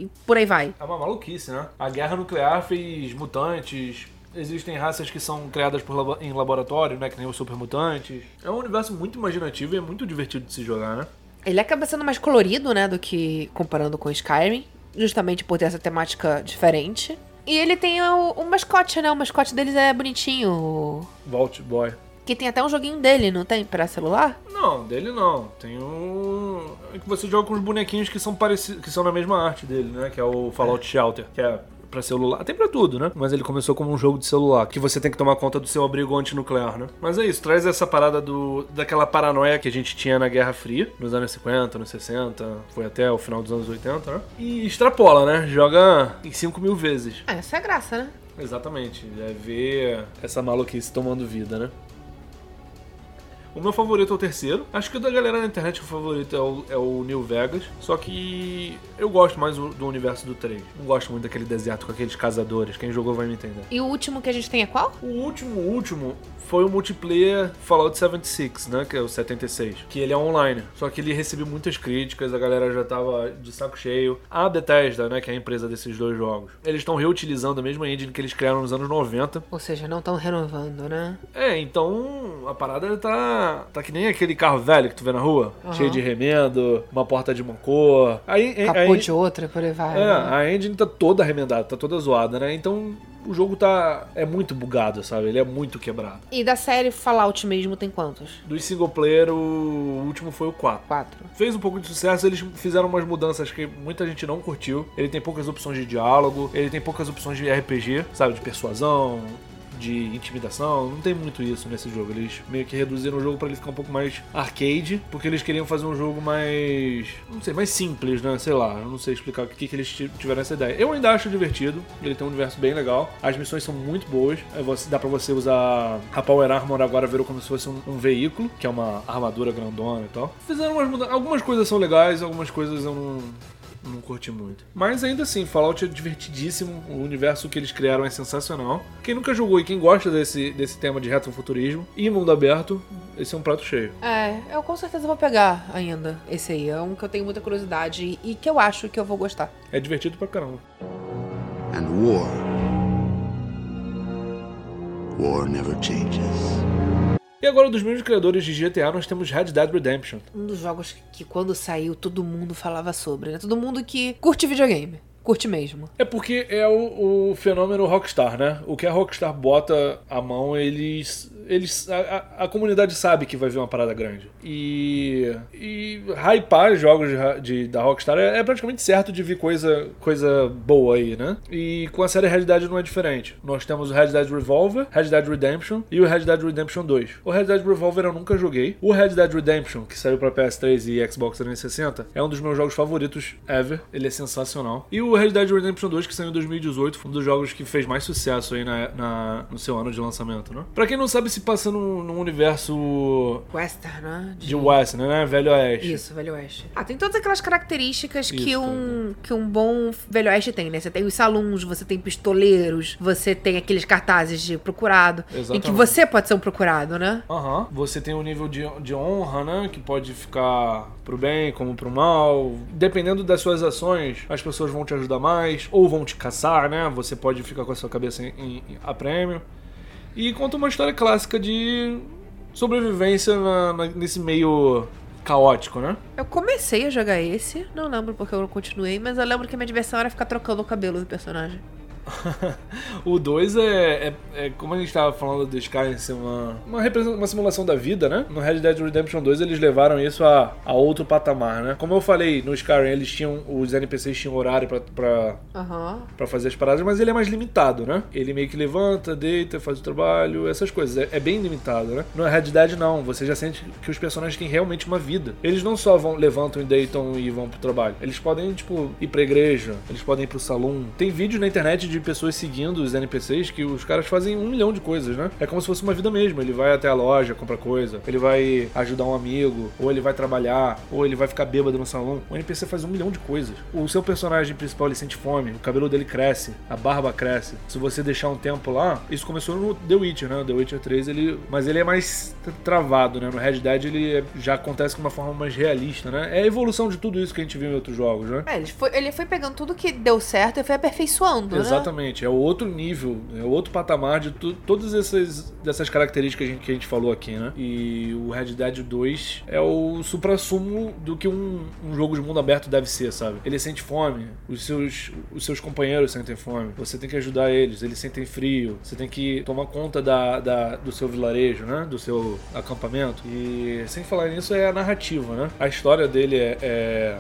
[0.03, 0.75] e por aí vai.
[0.81, 1.67] É uma maluquice, né?
[1.79, 4.07] A guerra nuclear fez mutantes.
[4.35, 7.09] Existem raças que são criadas por em laboratório, né?
[7.11, 8.23] Que nem os supermutantes.
[8.43, 11.07] É um universo muito imaginativo e é muito divertido de se jogar, né?
[11.45, 14.65] Ele acaba sendo mais colorido, né, do que comparando com Skyrim,
[14.97, 17.19] justamente por ter essa temática diferente.
[17.45, 19.11] E ele tem o, o mascote, né?
[19.11, 20.51] O mascote deles é bonitinho.
[20.53, 21.93] o- Vault Boy.
[22.25, 23.65] Que tem até um joguinho dele, não tem?
[23.65, 24.41] Pra celular?
[24.51, 25.49] Não, dele não.
[25.59, 26.77] Tem um.
[26.95, 28.83] é que você joga com os bonequinhos que são parecidos.
[28.83, 30.09] que são na mesma arte dele, né?
[30.09, 31.27] Que é o Fallout Shelter.
[31.35, 31.59] Que é
[31.93, 32.43] pra celular.
[32.43, 33.13] Tem pra tudo, né?
[33.15, 34.67] Mas ele começou como um jogo de celular.
[34.67, 36.87] Que você tem que tomar conta do seu abrigo antinuclear, né?
[37.01, 38.67] Mas é isso, traz essa parada do.
[38.71, 42.87] daquela paranoia que a gente tinha na Guerra Fria, nos anos 50, anos 60, foi
[42.87, 44.21] até o final dos anos 80, né?
[44.39, 45.47] E extrapola, né?
[45.49, 47.23] Joga em 5 mil vezes.
[47.27, 48.11] É, essa é a graça, né?
[48.39, 49.07] Exatamente.
[49.19, 51.71] É ver essa maluquice tomando vida, né?
[53.55, 54.67] O meu favorito é o terceiro.
[54.73, 57.63] Acho que o da galera na internet o favorito é o, é o New Vegas.
[57.81, 60.63] Só que eu gosto mais do, universo do 3.
[60.79, 62.77] Não gosto muito daquele deserto com aqueles caçadores.
[62.77, 63.63] Quem jogou vai me entender.
[63.71, 64.93] E o último que a gente tem é qual?
[65.03, 66.17] O último, último
[66.53, 68.85] foi o multiplayer Fallout 76, né?
[68.85, 69.87] Que é o 76.
[69.89, 70.63] Que ele é online.
[70.75, 74.21] Só que ele recebeu muitas críticas, a galera já tava de saco cheio.
[74.31, 75.21] A Bethesda, né?
[75.21, 76.53] Que é a empresa desses dois jogos.
[76.63, 79.43] Eles estão reutilizando a mesma engine que eles criaram nos anos 90.
[79.51, 81.19] Ou seja, não estão renovando, né?
[81.35, 83.42] É, então a parada tá.
[83.73, 85.73] Tá que nem aquele carro velho que tu vê na rua, Aham.
[85.75, 88.21] cheio de remendo, uma porta de uma cor.
[88.27, 89.95] Aí, Capô aí, de outra, por aí vai.
[89.95, 90.29] é, né?
[90.31, 92.55] a engine tá toda remendada, tá toda zoada, né?
[92.55, 92.95] Então
[93.27, 94.07] o jogo tá.
[94.15, 95.29] é muito bugado, sabe?
[95.29, 96.21] Ele é muito quebrado.
[96.31, 98.31] E da série Fallout mesmo tem quantos?
[98.47, 100.87] Dos single player, o último foi o 4.
[100.87, 101.19] Quatro.
[101.35, 104.87] Fez um pouco de sucesso, eles fizeram umas mudanças que muita gente não curtiu.
[104.97, 108.35] Ele tem poucas opções de diálogo, ele tem poucas opções de RPG, sabe?
[108.35, 109.21] De persuasão,
[109.83, 110.89] de intimidação.
[110.91, 112.13] Não tem muito isso nesse jogo.
[112.13, 115.43] Eles meio que reduziram o jogo pra ele ficar um pouco mais arcade, porque eles
[115.43, 117.07] queriam fazer um jogo mais.
[117.31, 118.39] não sei, mais simples, né?
[118.39, 120.75] Sei lá, eu não sei explicar o que, que eles ti- tiveram essa ideia.
[120.79, 124.39] Eu ainda acho divertido, ele tem um universo bem legal, as missões são muito boas.
[124.55, 127.99] É, Dá pra você usar a Power Armor agora virou como se fosse um, um
[127.99, 130.35] veículo, que é uma armadura grandona e tal.
[130.47, 131.13] Fizeram umas mudanças.
[131.13, 133.19] Algumas coisas são legais, algumas coisas eu não
[133.85, 134.65] não curti muito.
[134.75, 136.83] Mas ainda assim, Fallout é divertidíssimo.
[136.89, 138.83] O universo que eles criaram é sensacional.
[139.03, 142.81] Quem nunca jogou e quem gosta desse, desse tema de retrofuturismo e mundo aberto,
[143.19, 143.93] esse é um prato cheio.
[144.03, 146.69] É, eu com certeza vou pegar ainda esse aí.
[146.69, 149.53] É um que eu tenho muita curiosidade e que eu acho que eu vou gostar.
[149.71, 150.59] É divertido pra caramba.
[151.75, 152.29] And war.
[155.19, 156.82] War never changes.
[157.43, 160.21] E agora, dos mesmos criadores de GTA, nós temos Red Dead Redemption.
[160.33, 163.39] Um dos jogos que quando saiu todo mundo falava sobre, né?
[163.39, 165.01] Todo mundo que curte videogame.
[165.23, 165.89] Curte mesmo.
[165.99, 168.61] É porque é o, o fenômeno Rockstar, né?
[168.67, 171.33] O que a Rockstar bota a mão, eles.
[171.49, 171.97] eles a,
[172.39, 174.29] a- a comunidade sabe que vai vir uma parada grande.
[174.43, 175.35] E.
[175.55, 180.49] E hypar jogos de, de- da Rockstar é, é praticamente certo de vir coisa, coisa
[180.49, 181.37] boa aí, né?
[181.51, 183.37] E com a série Red Dead não é diferente.
[183.45, 187.11] Nós temos o Red Dead Revolver, Red Dead Redemption e o Red Dead Redemption 2.
[187.25, 188.77] O Red Dead Revolver eu nunca joguei.
[188.81, 192.57] O Red Dead Redemption, que saiu pra PS3 e Xbox 360, é um dos meus
[192.57, 193.81] jogos favoritos ever.
[193.93, 194.89] Ele é sensacional.
[194.91, 197.65] E o Red Dead Redemption 2, que saiu em 2018, foi um dos jogos que
[197.65, 200.65] fez mais sucesso aí na, na- no seu ano de lançamento, né?
[200.75, 204.37] Pra quem não sabe, se passa num, num universo Western, né?
[204.39, 205.25] de West, né?
[205.27, 205.93] Velho Oeste.
[205.93, 206.67] Isso, Velho Oeste.
[206.75, 210.81] Ah, tem todas aquelas características que, Isso, um, que um bom Velho Oeste tem, né?
[210.81, 215.25] Você tem os saluns, você tem pistoleiros, você tem aqueles cartazes de procurado.
[215.31, 215.71] Em que Exatamente.
[215.73, 217.23] você pode ser um procurado, né?
[217.29, 217.67] Aham.
[217.73, 219.69] Você tem um nível de, de honra, né?
[219.73, 222.53] Que pode ficar pro bem como pro mal.
[222.73, 226.91] Dependendo das suas ações, as pessoas vão te ajudar mais ou vão te caçar, né?
[226.95, 229.41] Você pode ficar com a sua cabeça em, em- a prêmio.
[230.15, 231.99] E conta uma história clássica de
[232.53, 234.87] sobrevivência na- na- nesse meio
[235.25, 235.97] caótico, né?
[236.17, 239.57] Eu comecei a jogar esse, não lembro porque eu não continuei, mas eu lembro que
[239.57, 241.61] minha diversão era ficar trocando o cabelo do personagem.
[243.05, 246.81] o 2 é, é, é, como a gente estava falando do Skyrim ser uma, uma,
[247.17, 248.27] uma simulação da vida, né?
[248.29, 251.77] No Red Dead Redemption 2 eles levaram isso a, a outro patamar, né?
[251.79, 256.03] Como eu falei, no Skyrim eles tinham, os NPCs tinham horário pra, pra, Aham.
[256.17, 258.03] pra fazer as paradas, mas ele é mais limitado, né?
[258.13, 260.97] Ele meio que levanta, deita, faz o trabalho, essas coisas.
[260.97, 262.05] É, é bem limitado, né?
[262.15, 265.35] No Red Dead não, você já sente que os personagens têm realmente uma vida.
[265.43, 267.95] Eles não só vão, levantam e deitam e vão pro trabalho.
[268.01, 270.85] Eles podem, tipo, ir pra igreja, eles podem ir pro salão.
[270.97, 274.73] Tem vídeos na internet de pessoas seguindo os NPCs que os caras fazem um milhão
[274.73, 275.31] de coisas, né?
[275.41, 276.41] É como se fosse uma vida mesmo.
[276.41, 280.13] Ele vai até a loja, compra coisa, ele vai ajudar um amigo, ou ele vai
[280.13, 282.21] trabalhar, ou ele vai ficar bêbado no salão.
[282.29, 283.55] O NPC faz um milhão de coisas.
[283.73, 287.55] O seu personagem principal ele sente fome, o cabelo dele cresce, a barba cresce.
[287.69, 290.45] Se você deixar um tempo lá, isso começou no The Witcher, né?
[290.47, 292.35] The Witcher 3, ele, mas ele é mais
[292.65, 293.31] travado, né?
[293.33, 296.39] No Red Dead ele é- já acontece de uma forma mais realista, né?
[296.39, 298.43] É a evolução de tudo isso que a gente viu em outros jogos, né?
[298.47, 301.63] É, ele foi, ele foi pegando tudo que deu certo e foi aperfeiçoando, né?
[301.83, 304.31] Exatamente, é outro nível, é outro patamar de
[304.67, 307.53] todas essas, dessas características que a, gente, que a gente falou aqui, né?
[307.57, 312.39] E o Red Dead 2 é o supra-sumo do que um, um jogo de mundo
[312.39, 313.39] aberto deve ser, sabe?
[313.45, 317.83] Ele sente fome, os seus, os seus companheiros sentem fome, você tem que ajudar eles,
[317.83, 321.87] eles sentem frio, você tem que tomar conta da, da- do seu vilarejo, né?
[321.89, 323.23] Do seu acampamento.
[323.27, 325.51] E sem falar nisso, é a narrativa, né?
[325.59, 327.19] A história dele é- é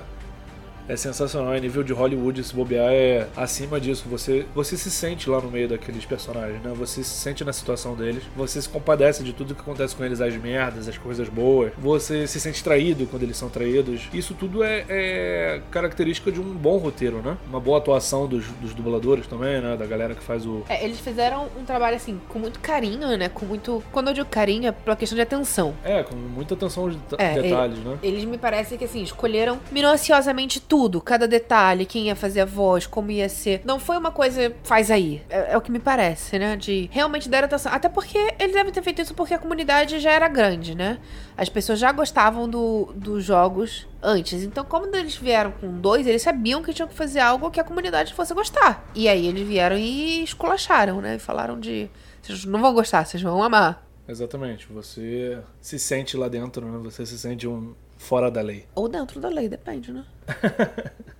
[0.88, 4.04] é sensacional, é nível de Hollywood, se bobear é acima disso.
[4.08, 6.72] Você, você se sente lá no meio daqueles personagens, né?
[6.76, 10.20] Você se sente na situação deles, você se compadece de tudo que acontece com eles,
[10.20, 11.72] as merdas, as coisas boas.
[11.78, 14.08] Você se sente traído quando eles são traídos.
[14.12, 17.36] Isso tudo é, é característica de um bom roteiro, né?
[17.48, 19.76] Uma boa atuação dos, dos dubladores também, né?
[19.76, 20.62] Da galera que faz o.
[20.68, 23.28] É, eles fizeram um trabalho assim, com muito carinho, né?
[23.28, 23.82] Com muito.
[23.92, 25.74] Quando eu digo carinho, é pela questão de atenção.
[25.84, 27.98] É, com muita atenção aos deta- É, detalhes, né?
[28.02, 32.86] Eles me parecem que assim, escolheram minuciosamente tudo, cada detalhe, quem ia fazer a voz,
[32.86, 33.60] como ia ser.
[33.62, 35.20] Não foi uma coisa, faz aí.
[35.28, 36.56] É, é o que me parece, né?
[36.56, 37.70] De realmente dar atenção.
[37.70, 40.98] Até porque eles devem ter feito isso porque a comunidade já era grande, né?
[41.36, 44.44] As pessoas já gostavam do, dos jogos antes.
[44.44, 47.64] Então, como eles vieram com dois, eles sabiam que tinham que fazer algo que a
[47.64, 48.90] comunidade fosse gostar.
[48.94, 51.16] E aí eles vieram e esculacharam, né?
[51.16, 51.90] E falaram de.
[52.22, 53.86] Vocês não vão gostar, vocês vão amar.
[54.08, 54.66] Exatamente.
[54.72, 56.78] Você se sente lá dentro, né?
[56.82, 58.66] Você se sente um fora da lei.
[58.74, 60.04] Ou dentro da lei, depende, né?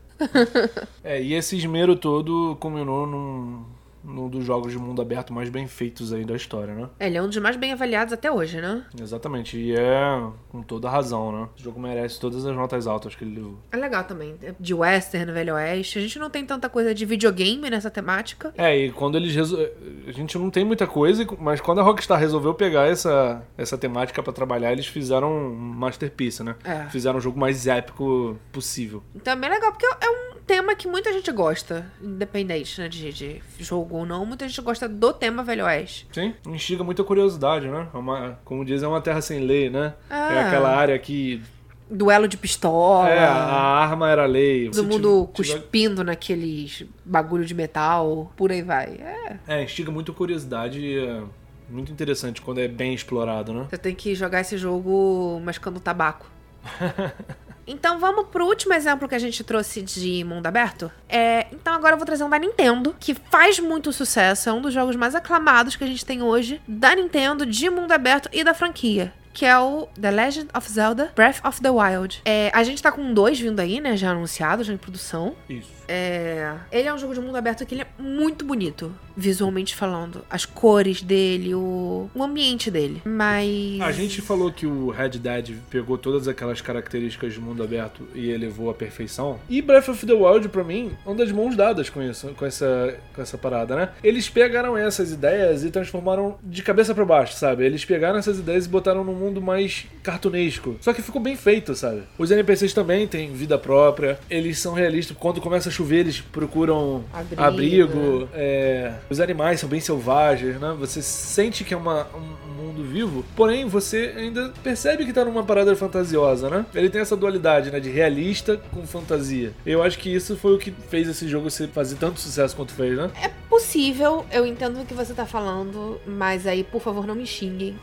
[1.03, 3.65] É, e esse esmero todo culminou num,
[4.05, 6.89] num dos jogos de mundo aberto mais bem feitos aí da história, né?
[7.01, 8.85] Ele é um dos mais bem avaliados até hoje, né?
[9.01, 11.49] Exatamente, e é com toda razão, né?
[11.59, 13.59] O jogo merece todas as notas altas que ele levou.
[13.71, 14.35] É legal também.
[14.43, 15.99] é De western, velho oeste.
[15.99, 18.53] A gente não tem tanta coisa de videogame nessa temática.
[18.57, 19.59] É, e quando eles resol...
[20.07, 24.23] A gente não tem muita coisa, mas quando a Rockstar resolveu pegar essa, essa temática
[24.23, 26.57] pra trabalhar, eles fizeram um masterpiece, né?
[26.65, 26.89] É.
[26.89, 29.03] Fizeram o jogo mais épico possível.
[29.15, 31.87] Então é bem legal, porque é um tema que muita gente gosta.
[32.03, 34.25] Independente, né, de, de jogo ou não.
[34.27, 36.07] Muita gente gosta do tema velho oeste.
[36.13, 37.89] Sim, instiga muita curiosidade, né?
[37.93, 39.95] É uma, como dizem, é uma terra sem lei, né?
[40.11, 40.35] Ah.
[40.35, 41.43] É aquela área que
[41.91, 43.09] Duelo de pistola.
[43.11, 44.71] É, a arma era lei.
[44.71, 48.33] Todo mundo tiver- cuspindo naqueles bagulho de metal.
[48.35, 48.99] Por aí vai.
[48.99, 49.37] É.
[49.47, 51.23] É, instiga muito curiosidade e é
[51.69, 53.67] muito interessante quando é bem explorado, né?
[53.69, 56.27] Você tem que jogar esse jogo mascando tabaco.
[57.73, 60.93] Então vamos pro último exemplo que a gente trouxe de mundo aberto.
[61.09, 64.61] É, então agora eu vou trazer um da Nintendo, que faz muito sucesso, é um
[64.61, 68.45] dos jogos mais aclamados que a gente tem hoje da Nintendo, de mundo aberto e
[68.45, 69.13] da franquia.
[69.33, 72.21] Que é o The Legend of Zelda Breath of the Wild.
[72.23, 73.97] É, a gente tá com dois vindo aí, né?
[73.97, 75.35] Já anunciado, já em produção.
[75.49, 75.71] Isso.
[75.95, 80.25] É, ele é um jogo de mundo aberto que ele é muito bonito, visualmente falando.
[80.31, 83.03] As cores dele, o, o ambiente dele.
[83.05, 83.79] Mas.
[83.83, 88.31] A gente falou que o Red Dead pegou todas aquelas características de mundo aberto e
[88.31, 89.39] elevou à perfeição.
[89.51, 92.97] E Breath of the Wild, pra mim, anda de mãos dadas com isso, com essa,
[93.15, 93.91] com essa parada, né?
[94.03, 97.67] Eles pegaram essas ideias e transformaram de cabeça pra baixo, sabe?
[97.67, 100.75] Eles pegaram essas ideias e botaram num mundo mais cartunesco.
[100.81, 102.05] Só que ficou bem feito, sabe?
[102.17, 105.15] Os NPCs também têm vida própria, eles são realistas.
[105.19, 107.43] Quando começa a chover, eles procuram Abrigo.
[107.43, 108.29] abrigo.
[108.33, 110.75] é, os animais são bem selvagens, né?
[110.79, 115.43] Você sente que é uma, um mundo vivo, porém você ainda percebe que tá numa
[115.43, 116.67] parada fantasiosa, né?
[116.75, 117.81] Ele tem essa dualidade, né?
[117.81, 119.53] De realista com fantasia.
[119.65, 122.73] Eu acho que isso foi o que fez esse jogo ser, fazer tanto sucesso quanto
[122.73, 123.11] fez, né?
[123.23, 127.27] É possível, eu entendo o que você tá falando, mas aí, por favor, não me
[127.27, 127.77] xinguem.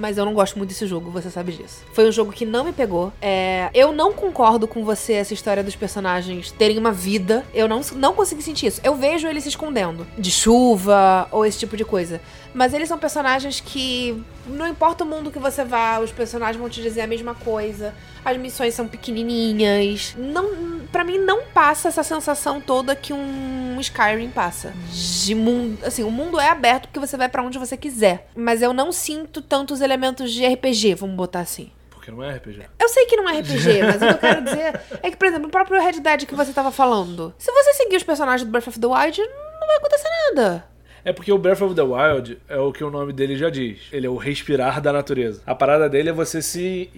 [0.00, 1.82] Mas eu não gosto muito desse jogo, você sabe disso.
[1.92, 3.12] Foi um jogo que não me pegou.
[3.20, 7.44] É, eu não concordo com você, essa história dos personagens terem uma vida.
[7.52, 8.80] Eu não, não consegui sentir isso.
[8.84, 12.20] Eu vejo eles se escondendo de chuva ou esse tipo de coisa.
[12.54, 14.15] Mas eles são personagens que
[14.46, 17.94] não importa o mundo que você vá, os personagens vão te dizer a mesma coisa.
[18.24, 20.14] As missões são pequenininhas.
[20.16, 24.72] Não, para mim não passa essa sensação toda que um Skyrim passa.
[24.90, 28.62] De mundo, assim, o mundo é aberto porque você vai para onde você quiser, mas
[28.62, 31.70] eu não sinto tantos elementos de RPG, vamos botar assim.
[31.90, 32.66] Porque não é RPG.
[32.78, 35.26] Eu sei que não é RPG, mas o que eu quero dizer é que, por
[35.26, 37.34] exemplo, o próprio Red Dead que você tava falando.
[37.36, 39.20] Se você seguir os personagens do Breath of the Wild,
[39.60, 40.75] não vai acontecer nada.
[41.06, 43.78] É porque o Breath of the Wild é o que o nome dele já diz.
[43.92, 45.40] Ele é o respirar da natureza.
[45.46, 46.90] A parada dele é você se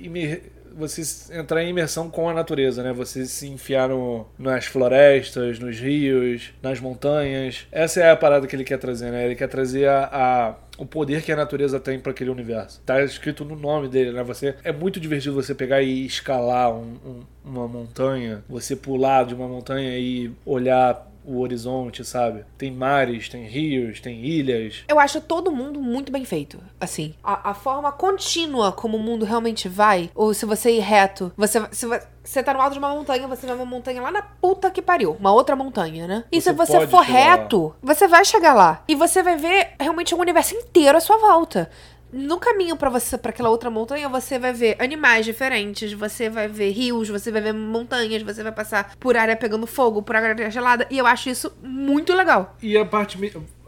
[0.75, 1.03] você
[1.37, 2.93] entrar em imersão com a natureza, né?
[2.93, 7.67] Você se enfiar no, nas florestas, nos rios, nas montanhas.
[7.73, 9.25] Essa é a parada que ele quer trazer, né?
[9.27, 12.81] Ele quer trazer a, a- o poder que a natureza tem para aquele universo.
[12.87, 14.23] Tá escrito no nome dele, né?
[14.23, 19.35] Você é muito divertido você pegar e escalar um- um- uma montanha, você pular de
[19.35, 22.45] uma montanha e olhar o horizonte, sabe?
[22.57, 24.85] Tem mares, tem rios, tem ilhas.
[24.89, 26.59] Eu acho todo mundo muito bem feito.
[26.81, 31.33] Assim, a, a forma contínua como o mundo realmente vai, ou se você ir reto,
[31.37, 34.11] você, se vo- você tá no alto de uma montanha, você vai uma montanha lá
[34.11, 35.17] na puta que pariu.
[35.19, 36.25] Uma outra montanha, né?
[36.33, 37.35] E Você se você for chegar lá.
[37.37, 38.83] reto, você vai chegar lá.
[38.89, 41.71] E você vai ver realmente o universo inteiro à sua volta.
[42.13, 46.49] No caminho pra você para aquela outra montanha, você vai ver animais diferentes, você vai
[46.49, 50.51] ver rios, você vai ver montanhas, você vai passar por área pegando fogo, por área
[50.51, 52.57] gelada, e eu acho isso muito legal.
[52.63, 53.19] E a parte,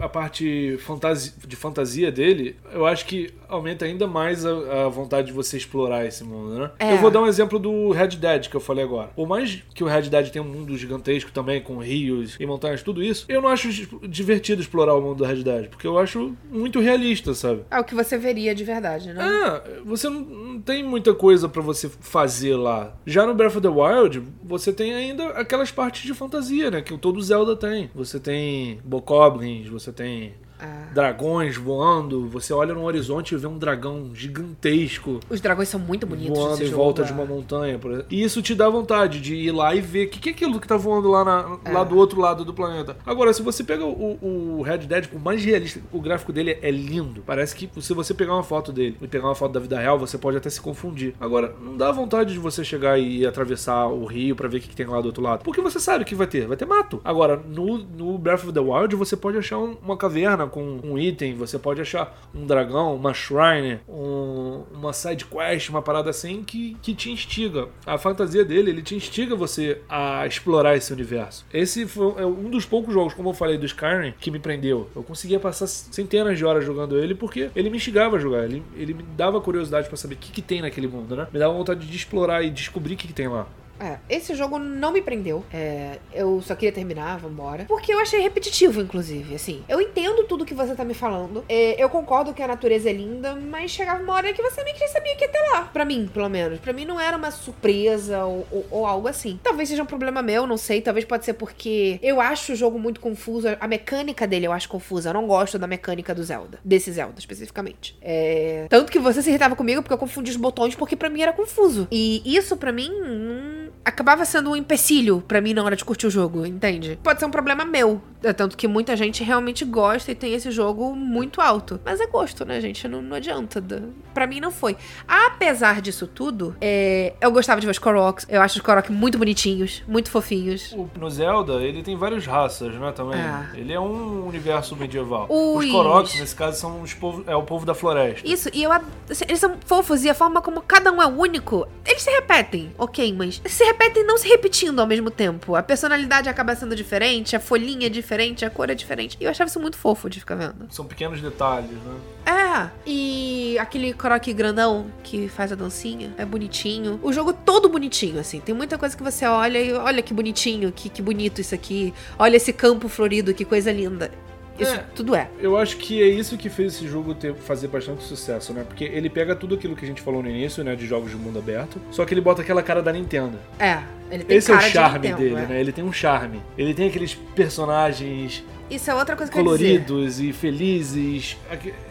[0.00, 0.78] a parte
[1.46, 6.06] de fantasia dele, eu acho que aumenta ainda mais a, a vontade de você explorar
[6.06, 6.70] esse mundo, né?
[6.78, 6.92] É.
[6.92, 9.08] Eu vou dar um exemplo do Red Dead que eu falei agora.
[9.08, 12.82] Por mais que o Red Dead tenha um mundo gigantesco também, com rios e montanhas,
[12.82, 13.68] tudo isso, eu não acho
[14.06, 17.62] divertido explorar o mundo do Red Dead, porque eu acho muito realista, sabe?
[17.70, 19.24] É o que você veria de verdade, né?
[19.24, 22.94] É, você não, não tem muita coisa pra você fazer lá.
[23.04, 26.80] Já no Breath of the Wild, você tem ainda aquelas partes de fantasia, né?
[26.80, 27.90] Que todo Zelda tem.
[27.94, 30.86] Você tem bokoblins, você tem Ah.
[30.92, 36.06] dragões voando, você olha no horizonte e vê um dragão gigantesco Os dragões são muito
[36.06, 37.04] bonitos voando em jogo, volta é.
[37.04, 37.78] de uma montanha.
[37.78, 38.06] por exemplo.
[38.10, 40.60] E isso te dá vontade de ir lá e ver o que, que é aquilo
[40.60, 41.70] que tá voando lá, na- É.
[41.72, 42.96] lá do outro lado do planeta.
[43.06, 44.18] Agora, se você pega o,
[44.58, 47.22] o Red Dead, por mais realista, o gráfico dele é lindo.
[47.26, 49.98] Parece que se você pegar uma foto dele e pegar uma foto da vida real,
[49.98, 51.14] você pode até se confundir.
[51.20, 54.68] Agora, não dá vontade de você chegar e atravessar o rio pra ver o que,
[54.68, 55.42] que tem lá do outro lado.
[55.44, 57.00] Porque você sabe que vai ter, vai ter mato.
[57.04, 60.98] Agora, no, no Breath of the Wild, você pode achar um- uma caverna com um
[60.98, 66.42] item, você pode achar um dragão, uma shrine, um- uma side quest, uma parada assim
[66.42, 67.68] que, que te instiga.
[67.86, 71.44] A fantasia dele, ele te instiga você a explorar esse universo.
[71.52, 74.88] Esse foi é um dos poucos jogos, como eu falei, do Skyrim, que me prendeu.
[74.94, 78.44] Eu conseguia passar centenas de horas jogando ele porque ele me instigava a jogar.
[78.44, 81.26] Ele, ele me dava curiosidade pra saber o que, que tem naquele mundo, né?
[81.32, 83.46] Me dava vontade de explorar e descobrir o que, que tem lá.
[83.80, 85.44] É, esse jogo não me prendeu.
[85.52, 87.64] É, eu só queria terminar, vambora.
[87.66, 89.34] Porque eu achei repetitivo, inclusive.
[89.34, 91.44] Assim, eu entendo tudo que você tá me falando.
[91.48, 94.88] É, eu concordo que a natureza é linda, mas chegava uma hora que você já
[94.88, 95.62] sabia que ia ter lá.
[95.62, 96.58] Pra mim, pelo menos.
[96.60, 99.38] Pra mim não era uma surpresa ou, ou- ou algo assim.
[99.42, 100.80] Talvez seja um problema meu, não sei.
[100.82, 103.48] Talvez pode ser porque eu acho o jogo muito confuso.
[103.60, 105.10] A mecânica dele eu acho confusa.
[105.10, 106.58] Eu não gosto da mecânica do Zelda.
[106.64, 107.96] Desse Zelda, especificamente.
[108.02, 111.22] É, Tanto que você se irritava comigo porque eu confundi os botões porque pra mim
[111.22, 111.88] era confuso.
[111.90, 116.06] E isso pra mim hum, acabava sendo um empecilho pra mim na hora de curtir
[116.06, 116.98] o jogo, entende?
[117.02, 118.00] Pode ser um problema meu.
[118.22, 121.80] É tanto que muita gente realmente gosta e tem esse jogo muito alto.
[121.82, 122.86] Mas é gosto, né, gente?
[122.86, 123.64] Não, não adianta.
[124.12, 124.76] Pra mim não foi.
[125.08, 128.26] Apesar disso tudo, é, eu gostava de ver os Koroks.
[128.28, 130.72] Eu acho os Korok muito bonitinhos, muito fofinhos.
[130.72, 133.20] O- no Zelda, ele tem várias raças, né, também.
[133.20, 133.50] Ah.
[133.54, 135.26] Ele é um universo medieval.
[135.30, 138.26] Os- Os Koroks, nesse caso, são os povo, é o povo da floresta.
[138.28, 138.70] Isso, e eu.
[138.72, 141.66] assim, Eles são fofos e a forma como cada um é único.
[141.86, 145.54] Eles se repetem, ok, mas se repetem não se repetindo ao mesmo tempo.
[145.54, 149.16] A personalidade acaba sendo diferente, a folhinha é diferente, a cor é diferente.
[149.20, 150.66] E eu achava isso muito fofo de ficar vendo.
[150.70, 152.00] São pequenos detalhes, né?
[152.26, 156.98] É, e aquele Korok grandão que faz a dancinha é bonitinho.
[157.02, 158.40] O jogo todo bonitinho, assim.
[158.40, 161.94] Tem muita coisa que você olha e olha que bonitinho, que, que bonito isso aqui.
[162.18, 164.10] Olha esse campo florido, que coisa linda.
[164.60, 164.84] Isso É.
[164.94, 165.28] tudo é.
[165.38, 168.64] Eu acho que é isso que fez esse jogo ter, fazer bastante sucesso, né?
[168.66, 170.76] Porque ele pega tudo aquilo que a gente falou no início, né?
[170.76, 173.38] De jogos de mundo aberto, só que ele bota aquela cara da Nintendo.
[173.58, 173.78] É,
[174.10, 175.46] ele tem Esse é o cara de charme Nintendo, dele, é.
[175.46, 175.60] né?
[175.60, 176.40] Ele tem um charme.
[176.56, 181.36] Ele tem aqueles personagens Isso é outra coisa que eu coloridos e felizes.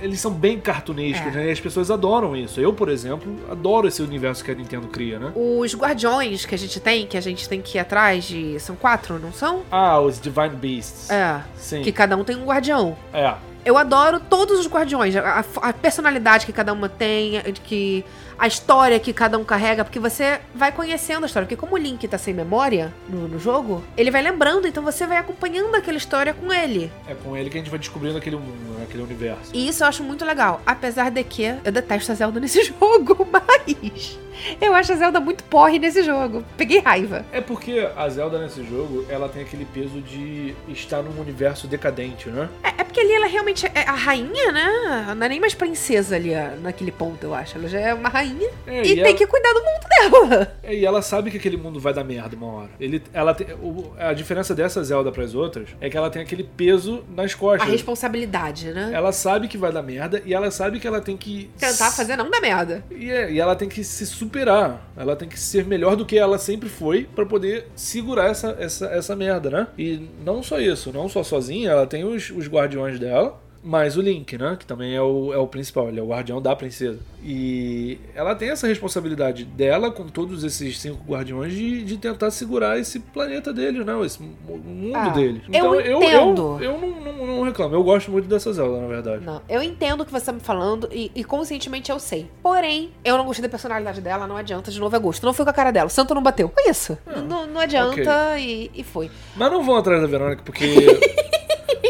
[0.01, 1.32] Eles são bem cartunescos, É.
[1.32, 1.47] né?
[1.49, 2.59] E as pessoas adoram isso.
[2.61, 5.32] Eu, por exemplo, adoro esse universo que a Nintendo cria, né?
[5.36, 8.59] Os guardiões que a gente tem, que a gente tem que ir atrás de.
[8.59, 9.61] São quatro, não são?
[9.71, 11.09] Ah, os Divine Beasts.
[11.09, 11.41] É.
[11.57, 11.82] Sim.
[11.82, 12.95] Que cada um tem um guardião.
[13.13, 13.34] É.
[13.65, 18.05] Eu adoro todos os guardiões, a, a personalidade que cada uma tem, que
[18.39, 21.45] a história que cada um carrega, porque você vai conhecendo a história.
[21.45, 25.05] Porque como o Link tá sem memória no, no jogo, ele vai lembrando, então você
[25.05, 26.91] vai acompanhando aquela história com ele.
[27.07, 28.39] É com ele que a gente vai descobrindo aquele
[28.83, 29.51] aquele universo.
[29.53, 30.61] E isso eu acho muito legal.
[30.65, 34.17] Apesar de que eu detesto a Zelda nesse jogo, mas.
[34.61, 36.45] Eu acho a Zelda muito porre nesse jogo.
[36.55, 37.25] Peguei raiva.
[37.31, 42.29] É porque a Zelda nesse jogo, ela tem aquele peso de estar num universo decadente,
[42.29, 42.47] né?
[42.63, 45.13] É, é porque ali ela realmente é a rainha, né?
[45.15, 46.31] Não é nem mais princesa ali
[46.61, 47.57] naquele ponto, eu acho.
[47.57, 48.28] Ela já é uma rainha
[48.67, 49.88] É, e, e tem ela- que cuidar do mundo
[50.30, 50.57] dela.
[50.63, 52.69] É, e ela sabe que aquele mundo vai dar merda uma hora.
[52.80, 56.43] Ele, ela tem, o- a diferença dessa Zelda pras outras é que ela tem aquele
[56.43, 57.69] peso nas A costas.
[57.69, 58.91] responsabilidade, né?
[58.93, 61.49] Ela sabe que vai dar merda e ela sabe que ela tem que.
[61.57, 62.84] Tentar fazer não dá merda.
[62.91, 64.89] E, é- e ela tem que se superar.
[64.95, 68.86] Ela tem que ser melhor do que ela sempre foi pra poder segurar essa, essa,
[68.88, 69.67] essa merda, né?
[69.77, 73.39] E não só isso, não só sozinha, ela tem os, os guardiões dela.
[73.62, 74.55] Mais o Link, né?
[74.57, 76.99] Que também é o, é o principal, ele é o guardião da princesa.
[77.22, 82.80] E ela tem essa responsabilidade dela, com todos esses cinco guardiões, de, de tentar segurar
[82.80, 83.93] esse planeta deles, né?
[84.05, 85.41] Esse mu- mundo Ah, deles.
[85.51, 86.57] eu eu, entendo.
[86.62, 87.76] eu, eu não, não, não reclamo.
[87.76, 89.26] Eu gosto muito dessa Zelda, na verdade.
[89.26, 92.30] Não, eu entendo o que você tá me falando e, e conscientemente eu sei.
[92.41, 95.26] Porém, eu não gostei da personalidade dela, não adianta, de novo é gosto.
[95.26, 96.49] Não foi com a cara dela, o santo não bateu.
[96.53, 96.97] Foi isso.
[97.28, 99.12] não, não adianta e, e foi.
[99.36, 100.66] Mas não vão atrás da Verônica, porque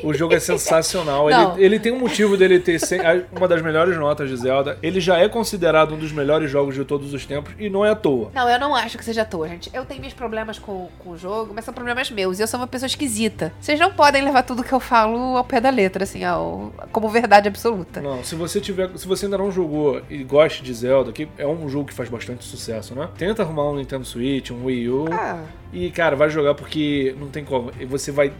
[0.03, 1.29] o jogo é sensacional.
[1.29, 2.79] Ele, ele tem um motivo dele ter
[3.35, 4.77] uma das melhores notas de Zelda.
[4.81, 7.91] Ele já é considerado um dos melhores jogos de todos os tempos e não é
[7.91, 8.31] à toa.
[8.33, 9.69] Não, eu não acho que seja à toa, gente.
[9.73, 12.39] Eu tenho meus problemas com, com o jogo, mas são problemas meus.
[12.39, 13.53] E eu sou uma pessoa esquisita.
[13.59, 17.09] Vocês não podem levar tudo que eu falo ao pé da letra, assim, ao, como
[17.09, 18.01] verdade absoluta.
[18.01, 21.45] Não, se você tiver, se você ainda não jogou e gosta de Zelda, que é
[21.47, 23.09] um jogo que faz bastante sucesso, né?
[23.17, 27.27] Tenta arrumar um Nintendo Switch, um Wii U Ah, e cara, vai jogar porque não
[27.27, 27.71] tem como.
[27.79, 28.31] E Você vai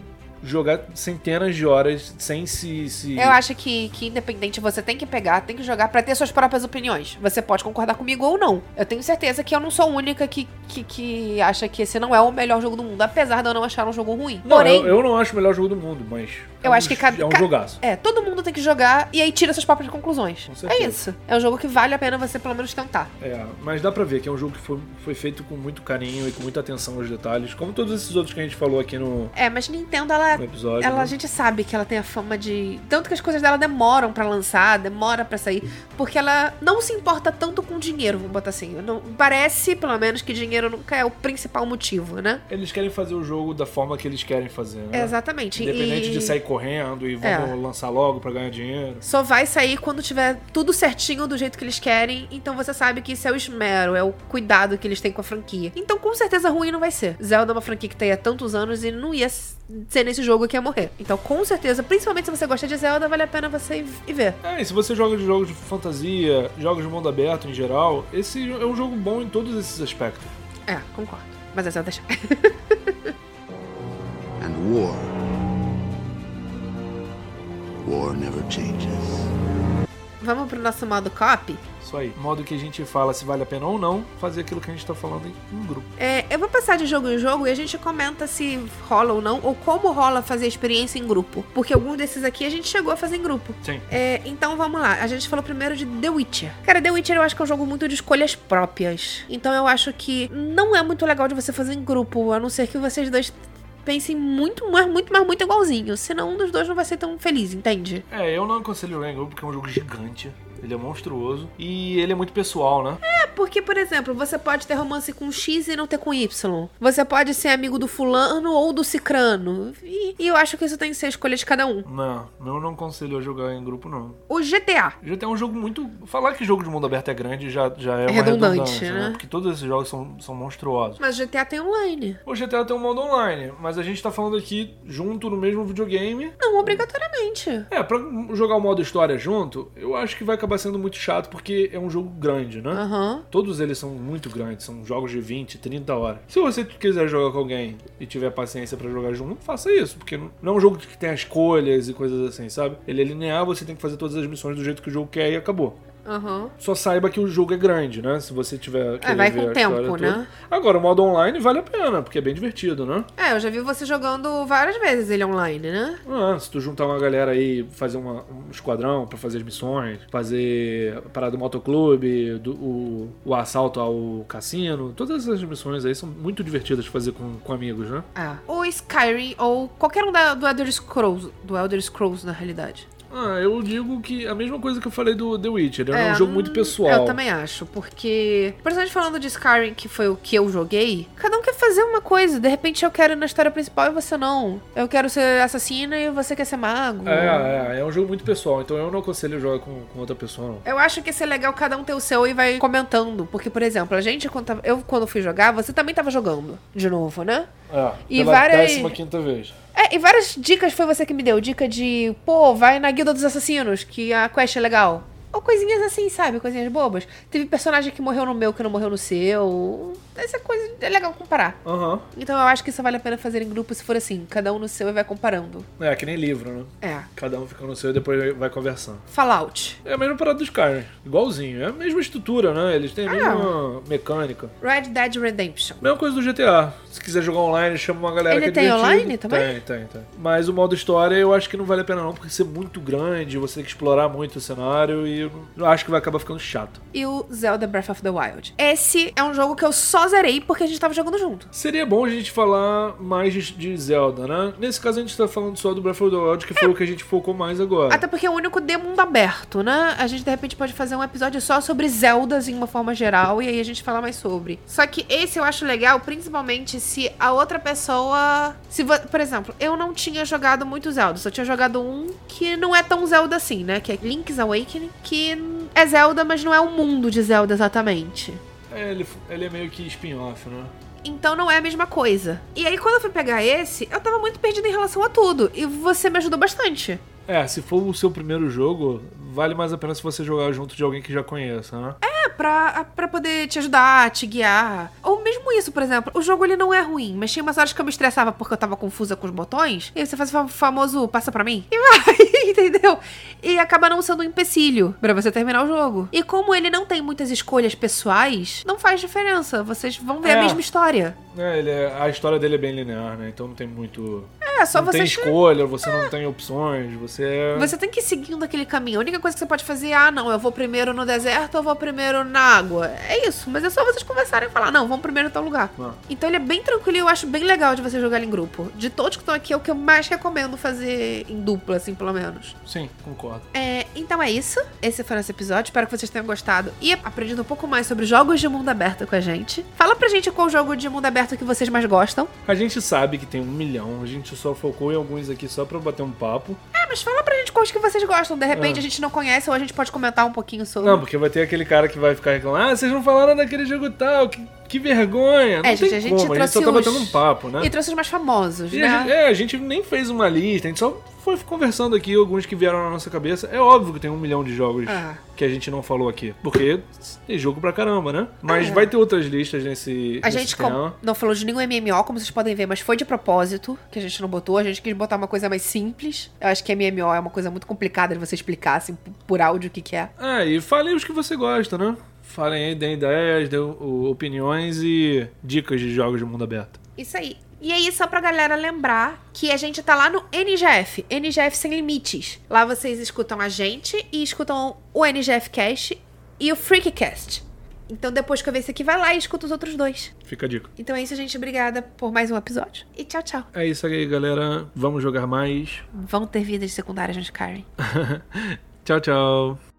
[0.42, 3.16] jogar centenas de horas sem se, se...
[3.18, 6.30] eu acho que, que independente você tem que pegar, tem que jogar pra ter suas
[6.32, 7.18] próprias opiniões.
[7.20, 8.62] Você pode concordar comigo ou não.
[8.76, 11.98] Eu tenho certeza que eu não sou a única que, que, que acha que esse
[12.00, 14.40] não é o melhor jogo do mundo, apesar de eu não achar um jogo ruim.
[14.44, 16.30] Não, Porém, eu, eu não acho o melhor jogo do mundo, mas
[16.62, 17.78] Eu é acho um- que cada- é um jogaço.
[17.82, 20.50] É, todo mundo tem que jogar e aí tira suas próprias conclusões.
[20.68, 21.14] É isso.
[21.28, 23.08] É um jogo que vale a pena você pelo menos tentar.
[23.22, 25.82] É, mas dá pra ver que é um jogo que foi, foi feito com muito
[25.82, 28.80] carinho e com muita atenção aos detalhes, como todos esses outros que a gente falou
[28.80, 30.86] aqui no, É, mas Nintendo, ela, no episódio.
[30.86, 31.02] ela né?
[31.02, 32.80] a gente sabe que ela tem a fama de.
[32.88, 35.62] Tanto que as coisas dela demoram pra lançar, demora pra sair,
[35.96, 38.80] porque ela não se importa tanto com dinheiro, vamos botar assim.
[38.82, 42.40] Não, parece, pelo menos, que dinheiro nunca é o principal motivo, né?
[42.50, 45.02] Eles querem fazer o jogo da forma que eles querem fazer, né?
[45.02, 45.62] Exatamente.
[45.62, 46.12] Independente e...
[46.12, 47.38] de sair correndo e É.
[47.38, 48.96] vamos lançar logo pra ganhar dinheiro.
[49.00, 52.28] Só vai sair quando tiver tudo certinho do jeito que eles querem.
[52.30, 55.20] Então você sabe que isso é o esmero, é o cuidado que eles têm com
[55.20, 55.72] a franquia.
[55.76, 57.16] Então com certeza ruim não vai ser.
[57.22, 59.28] Zelda é uma franquia que tá aí há tantos anos e não ia
[59.88, 60.90] ser nesse jogo que ia morrer.
[60.98, 64.34] Então com certeza, principalmente se você gosta de Zelda, vale a pena você ir ver.
[64.42, 68.04] É, e se você joga de jogos de fantasia, jogos de mundo aberto em geral,
[68.12, 70.22] esse é um jogo bom em todos esses aspectos.
[70.66, 71.24] É, concordo.
[71.54, 72.02] Mas é Zelda deixa.
[74.42, 74.96] And war.
[77.86, 79.39] War never changes.
[80.22, 81.56] Vamos pro nosso modo copy?
[81.82, 82.12] Isso aí.
[82.18, 84.74] Modo que a gente fala se vale a pena ou não fazer aquilo que a
[84.74, 85.86] gente tá falando em um grupo.
[85.98, 89.22] É, eu vou passar de jogo em jogo e a gente comenta se rola ou
[89.22, 91.44] não, ou como rola fazer experiência em grupo.
[91.54, 93.54] Porque alguns desses aqui a gente chegou a fazer em grupo.
[93.62, 93.80] Sim.
[93.90, 94.98] É, então vamos lá.
[95.00, 96.52] A gente falou primeiro de The Witcher.
[96.64, 99.24] Cara, The Witcher eu acho que é um jogo muito de escolhas próprias.
[99.28, 102.48] Então eu acho que não é muito legal de você fazer em grupo, a não
[102.48, 103.32] ser que vocês dois
[103.84, 105.96] pensem muito, mas muito, mas muito igualzinho.
[105.96, 108.04] Senão um dos dois não vai ser tão feliz, entende?
[108.10, 110.32] É, eu não aconselho em grupo porque é um jogo gigante.
[110.62, 111.48] Ele é monstruoso.
[111.58, 112.98] E ele é muito pessoal, né?
[113.02, 116.68] É porque, por exemplo, você pode ter romance com X e não ter com Y.
[116.80, 119.72] Você pode ser amigo do fulano ou do cicrano.
[119.82, 121.82] E, e eu acho que isso tem que ser a escolha de cada um.
[121.88, 124.14] Não, eu não aconselho jogar em grupo, não.
[124.28, 124.94] O GTA.
[125.02, 125.88] GTA é um jogo muito.
[126.06, 129.10] Falar que jogo de mundo aberto é grande já, já é, uma redundante, redundância, né?
[129.10, 130.98] Porque todos esses jogos são, são monstruosos.
[130.98, 132.18] Mas o GTA tem online.
[132.26, 135.64] O GTA tem um modo online, mas a gente tá falando aqui junto no mesmo
[135.64, 136.32] videogame.
[136.40, 137.66] Não obrigatoriamente.
[137.70, 137.98] É, pra
[138.32, 141.78] jogar o modo história junto, eu acho que vai acabar sendo muito chato porque é
[141.78, 142.70] um jogo grande, né?
[142.70, 143.22] Aham.
[143.30, 146.20] Todos eles são muito grandes, são jogos de 20, 30 horas.
[146.28, 150.16] Se você quiser jogar com alguém e tiver paciência pra jogar junto, faça isso, porque
[150.16, 152.76] não não é um jogo que tem escolhas e coisas assim, sabe?
[152.86, 155.08] Ele é linear, você tem que fazer todas as missões do jeito que o jogo
[155.08, 155.78] quer e acabou.
[156.06, 156.48] Aham.
[156.58, 158.18] Só saiba que o jogo é grande, né?
[158.20, 160.10] Se você tiver É, vai com a tempo, né?
[160.12, 160.28] toda.
[160.50, 163.04] Agora, o modo online vale a pena, porque é bem divertido, né?
[163.16, 165.98] É, eu já vi você jogando várias vezes ele online, né?
[166.08, 169.98] Ah, se tu juntar uma galera aí, fazer uma- um esquadrão pra fazer as missões,
[170.10, 175.94] fazer a parada do motoclube, do, o, o assalto ao cassino, todas essas missões aí
[175.94, 178.02] são muito divertidas de fazer com, com amigos, né?
[178.14, 178.30] É.
[178.46, 181.30] Ou Skyrim, ou qualquer um da- do Elder Scrolls.
[181.44, 182.88] Do Elder Scrolls, na realidade.
[183.12, 185.90] Ah, eu digo que a mesma coisa que eu falei do The Witcher.
[185.90, 186.90] É, um jogo muito pessoal.
[186.90, 188.54] Eu também acho, porque.
[188.62, 192.00] Principalmente falando de Skyrim, que foi o que eu joguei, cada um quer fazer uma
[192.00, 192.38] coisa.
[192.38, 194.60] De repente eu quero ir na história principal e você não.
[194.74, 197.08] Eu quero ser assassina e você quer ser mago.
[197.08, 200.14] É, é, é um jogo muito pessoal, então eu não aconselho jogar com, com outra
[200.14, 200.62] pessoa, não.
[200.64, 203.26] Eu acho que ia ser legal cada um ter o seu e vai comentando.
[203.30, 206.88] Porque, por exemplo, a gente, quando eu quando fui jogar, você também tava jogando de
[206.88, 207.46] novo, né?
[207.72, 209.54] É, E pela várias- 15 vez.
[209.74, 211.40] É, e várias dicas foi você que me deu.
[211.40, 215.04] Dica de, pô, vai na Guilda dos Assassinos, que a quest é legal.
[215.32, 216.40] Ou coisinhas assim, sabe?
[216.40, 217.06] Coisinhas bobas.
[217.30, 219.92] Teve personagem que morreu no meu, que não morreu no seu.
[220.22, 221.60] Essa coisa é legal comparar.
[221.66, 222.00] Aham.
[222.16, 224.52] Então eu acho que isso vale a pena fazer em grupo se for assim, cada
[224.52, 225.64] um no seu e vai comparando.
[225.80, 226.64] É, que nem livro, né?
[226.82, 226.98] É.
[227.16, 228.98] Cada um fica no seu e depois vai conversando.
[229.06, 229.80] Fallout.
[229.84, 230.84] É a mesma parada dos Skyrim.
[231.06, 231.62] Igualzinho.
[231.62, 232.74] É a mesma estrutura, né?
[232.76, 233.14] Eles têm a Ah.
[233.14, 234.50] mesma mecânica.
[234.62, 235.76] Red Dead Redemption.
[235.80, 236.72] Mesma coisa do GTA.
[236.90, 238.86] Se quiser jogar online, chama uma galera Ele que é tem divertido.
[238.92, 239.60] online também?
[239.60, 240.02] Tem, tem, tem.
[240.18, 242.80] Mas o modo história eu acho que não vale a pena não, porque ser muito
[242.80, 245.20] grande, você tem que explorar muito o cenário e
[245.56, 246.80] eu acho que vai acabar ficando chato.
[246.92, 248.54] E o Zelda Breath of the Wild.
[248.58, 251.48] Esse é um jogo que eu só zerei porque a gente tava jogando junto.
[251.50, 254.52] Seria bom a gente falar mais de, Zelda, né?
[254.58, 256.74] Nesse caso a gente tá falando só do Breath of the Wild, que foi o
[256.74, 257.94] que a gente focou mais agora.
[257.94, 259.94] Até porque é o único de mundo aberto, né?
[259.98, 263.40] A gente de repente pode fazer um episódio só sobre Zeldas em uma forma geral
[263.40, 264.58] e aí a gente fala mais sobre.
[264.66, 268.54] Só que esse eu acho legal, principalmente se a outra pessoa.
[268.68, 272.74] Se Por exemplo, eu não tinha jogado muito Zelda, só tinha jogado um que não
[272.74, 273.80] é tão Zelda assim, né?
[273.80, 275.38] Que é Link's Awakening, que
[275.74, 278.32] é Zelda, mas não é o mundo de Zelda exatamente.
[278.72, 280.64] É, ele, ele é meio que spin-off, né?
[281.04, 282.40] Então não é a mesma coisa.
[282.54, 285.50] E aí, quando eu fui pegar esse, eu tava muito perdida em relação a tudo.
[285.54, 287.00] E você me ajudou bastante.
[287.30, 289.00] É, se for o seu primeiro jogo,
[289.32, 291.94] vale mais a pena se você jogar junto de alguém que já conheça, né?
[292.02, 294.90] É, pra, pra poder te ajudar, te guiar.
[295.02, 297.72] Ou mesmo isso, por exemplo, o jogo ele não é ruim, mas tinha umas horas
[297.72, 299.92] que eu me estressava porque eu tava confusa com os botões.
[299.94, 302.16] E aí você faz o fam- famoso passa pra mim e vai,
[302.50, 302.98] entendeu?
[303.42, 306.08] E acaba não sendo um empecilho pra você terminar o jogo.
[306.12, 309.62] E como ele não tem muitas escolhas pessoais, não faz diferença.
[309.62, 310.38] Vocês vão ver É.
[310.40, 311.16] a mesma história.
[311.38, 313.28] É, ele é- a história dele é bem linear, né?
[313.32, 314.24] Então não tem muito.
[314.58, 314.98] É, só não você.
[314.98, 317.58] tem escolha, você não tem opções, você é.
[317.58, 318.98] Você tem que ir seguindo aquele caminho.
[318.98, 321.54] A única coisa que você pode fazer é, ah, não, eu vou primeiro no deserto
[321.54, 322.90] ou eu vou primeiro na água.
[323.08, 325.70] É isso, mas é só vocês conversarem e falar, não, vamos primeiro em tal lugar.
[325.78, 325.92] Ah.
[326.08, 328.30] Então ele é bem tranquilo e eu acho bem legal de você jogar ele em
[328.30, 328.70] grupo.
[328.74, 331.94] De todos que estão aqui, é o que eu mais recomendo fazer em dupla, assim,
[331.94, 332.56] pelo menos.
[332.66, 333.42] Sim, concordo.
[333.54, 334.60] É, então é isso.
[334.82, 335.68] Esse foi nosso episódio.
[335.68, 339.06] Espero que vocês tenham gostado e aprendido um pouco mais sobre jogos de mundo aberto
[339.06, 339.64] com a gente.
[339.76, 342.28] Fala pra gente qual jogo de mundo aberto que vocês mais gostam.
[342.46, 345.64] A gente sabe que tem um milhão, a gente só focou em alguns aqui só
[345.64, 346.56] pra bater um papo.
[346.74, 348.38] Ah, mas fala pra gente quais que vocês gostam.
[348.38, 348.80] De repente Ah.
[348.80, 350.90] a gente não conhece ou a gente pode comentar um pouquinho sobre.
[350.90, 353.66] Não, porque vai ter aquele cara que vai ficar reclamando, ah, vocês não falaram daquele
[353.66, 355.60] jogo tal, que, que vergonha.
[355.64, 357.60] É, gente, a gente como, a gente só trouxe tá os- batendo um papo, né?
[357.64, 358.86] E trouxe os mais famosos, E né?
[358.86, 362.14] a gente, é, a gente nem fez uma lista, a gente só foi conversando aqui
[362.14, 363.46] alguns que vieram na nossa cabeça.
[363.52, 365.16] É óbvio que tem um milhão de jogos Ah.
[365.36, 366.34] que a gente não falou aqui.
[366.42, 366.80] Porque
[367.26, 368.28] tem jogo pra caramba, né?
[368.40, 368.70] Mas É.
[368.70, 372.18] vai ter outras listas nesse, A nesse gente com- não falou de nenhum MMO, como
[372.18, 374.56] vocês podem ver, mas foi de propósito que a gente não botou.
[374.56, 376.30] A gente quis botar uma coisa mais simples.
[376.40, 378.96] Eu acho que MMO é uma coisa muito complicada de você explicar, assim,
[379.26, 380.08] por áudio o que, que é.
[380.18, 381.96] É, e falem os que você gosta, né?
[382.30, 386.78] Falem aí, deem ideias, o- opiniões e dicas de jogos de mundo aberto.
[386.96, 387.36] Isso aí.
[387.60, 391.72] E aí, só pra galera lembrar que a gente tá lá no NGF, NGF Sem
[391.74, 392.40] Limites.
[392.48, 396.00] Lá vocês escutam a gente e escutam o NGF Cast
[396.38, 397.42] e o Freakcast.
[397.90, 400.14] Então depois que eu ver esse aqui, vai lá e escuta os outros dois.
[400.24, 400.70] Fica a dica.
[400.78, 401.36] Então é isso, gente.
[401.36, 402.86] Obrigada por mais um episódio.
[402.96, 403.42] E tchau, tchau.
[403.52, 404.66] É isso aí, galera.
[404.74, 405.82] Vamos jogar mais.
[405.92, 407.64] Vão ter vidas secundárias no Skyrim.
[408.84, 409.69] tchau, tchau.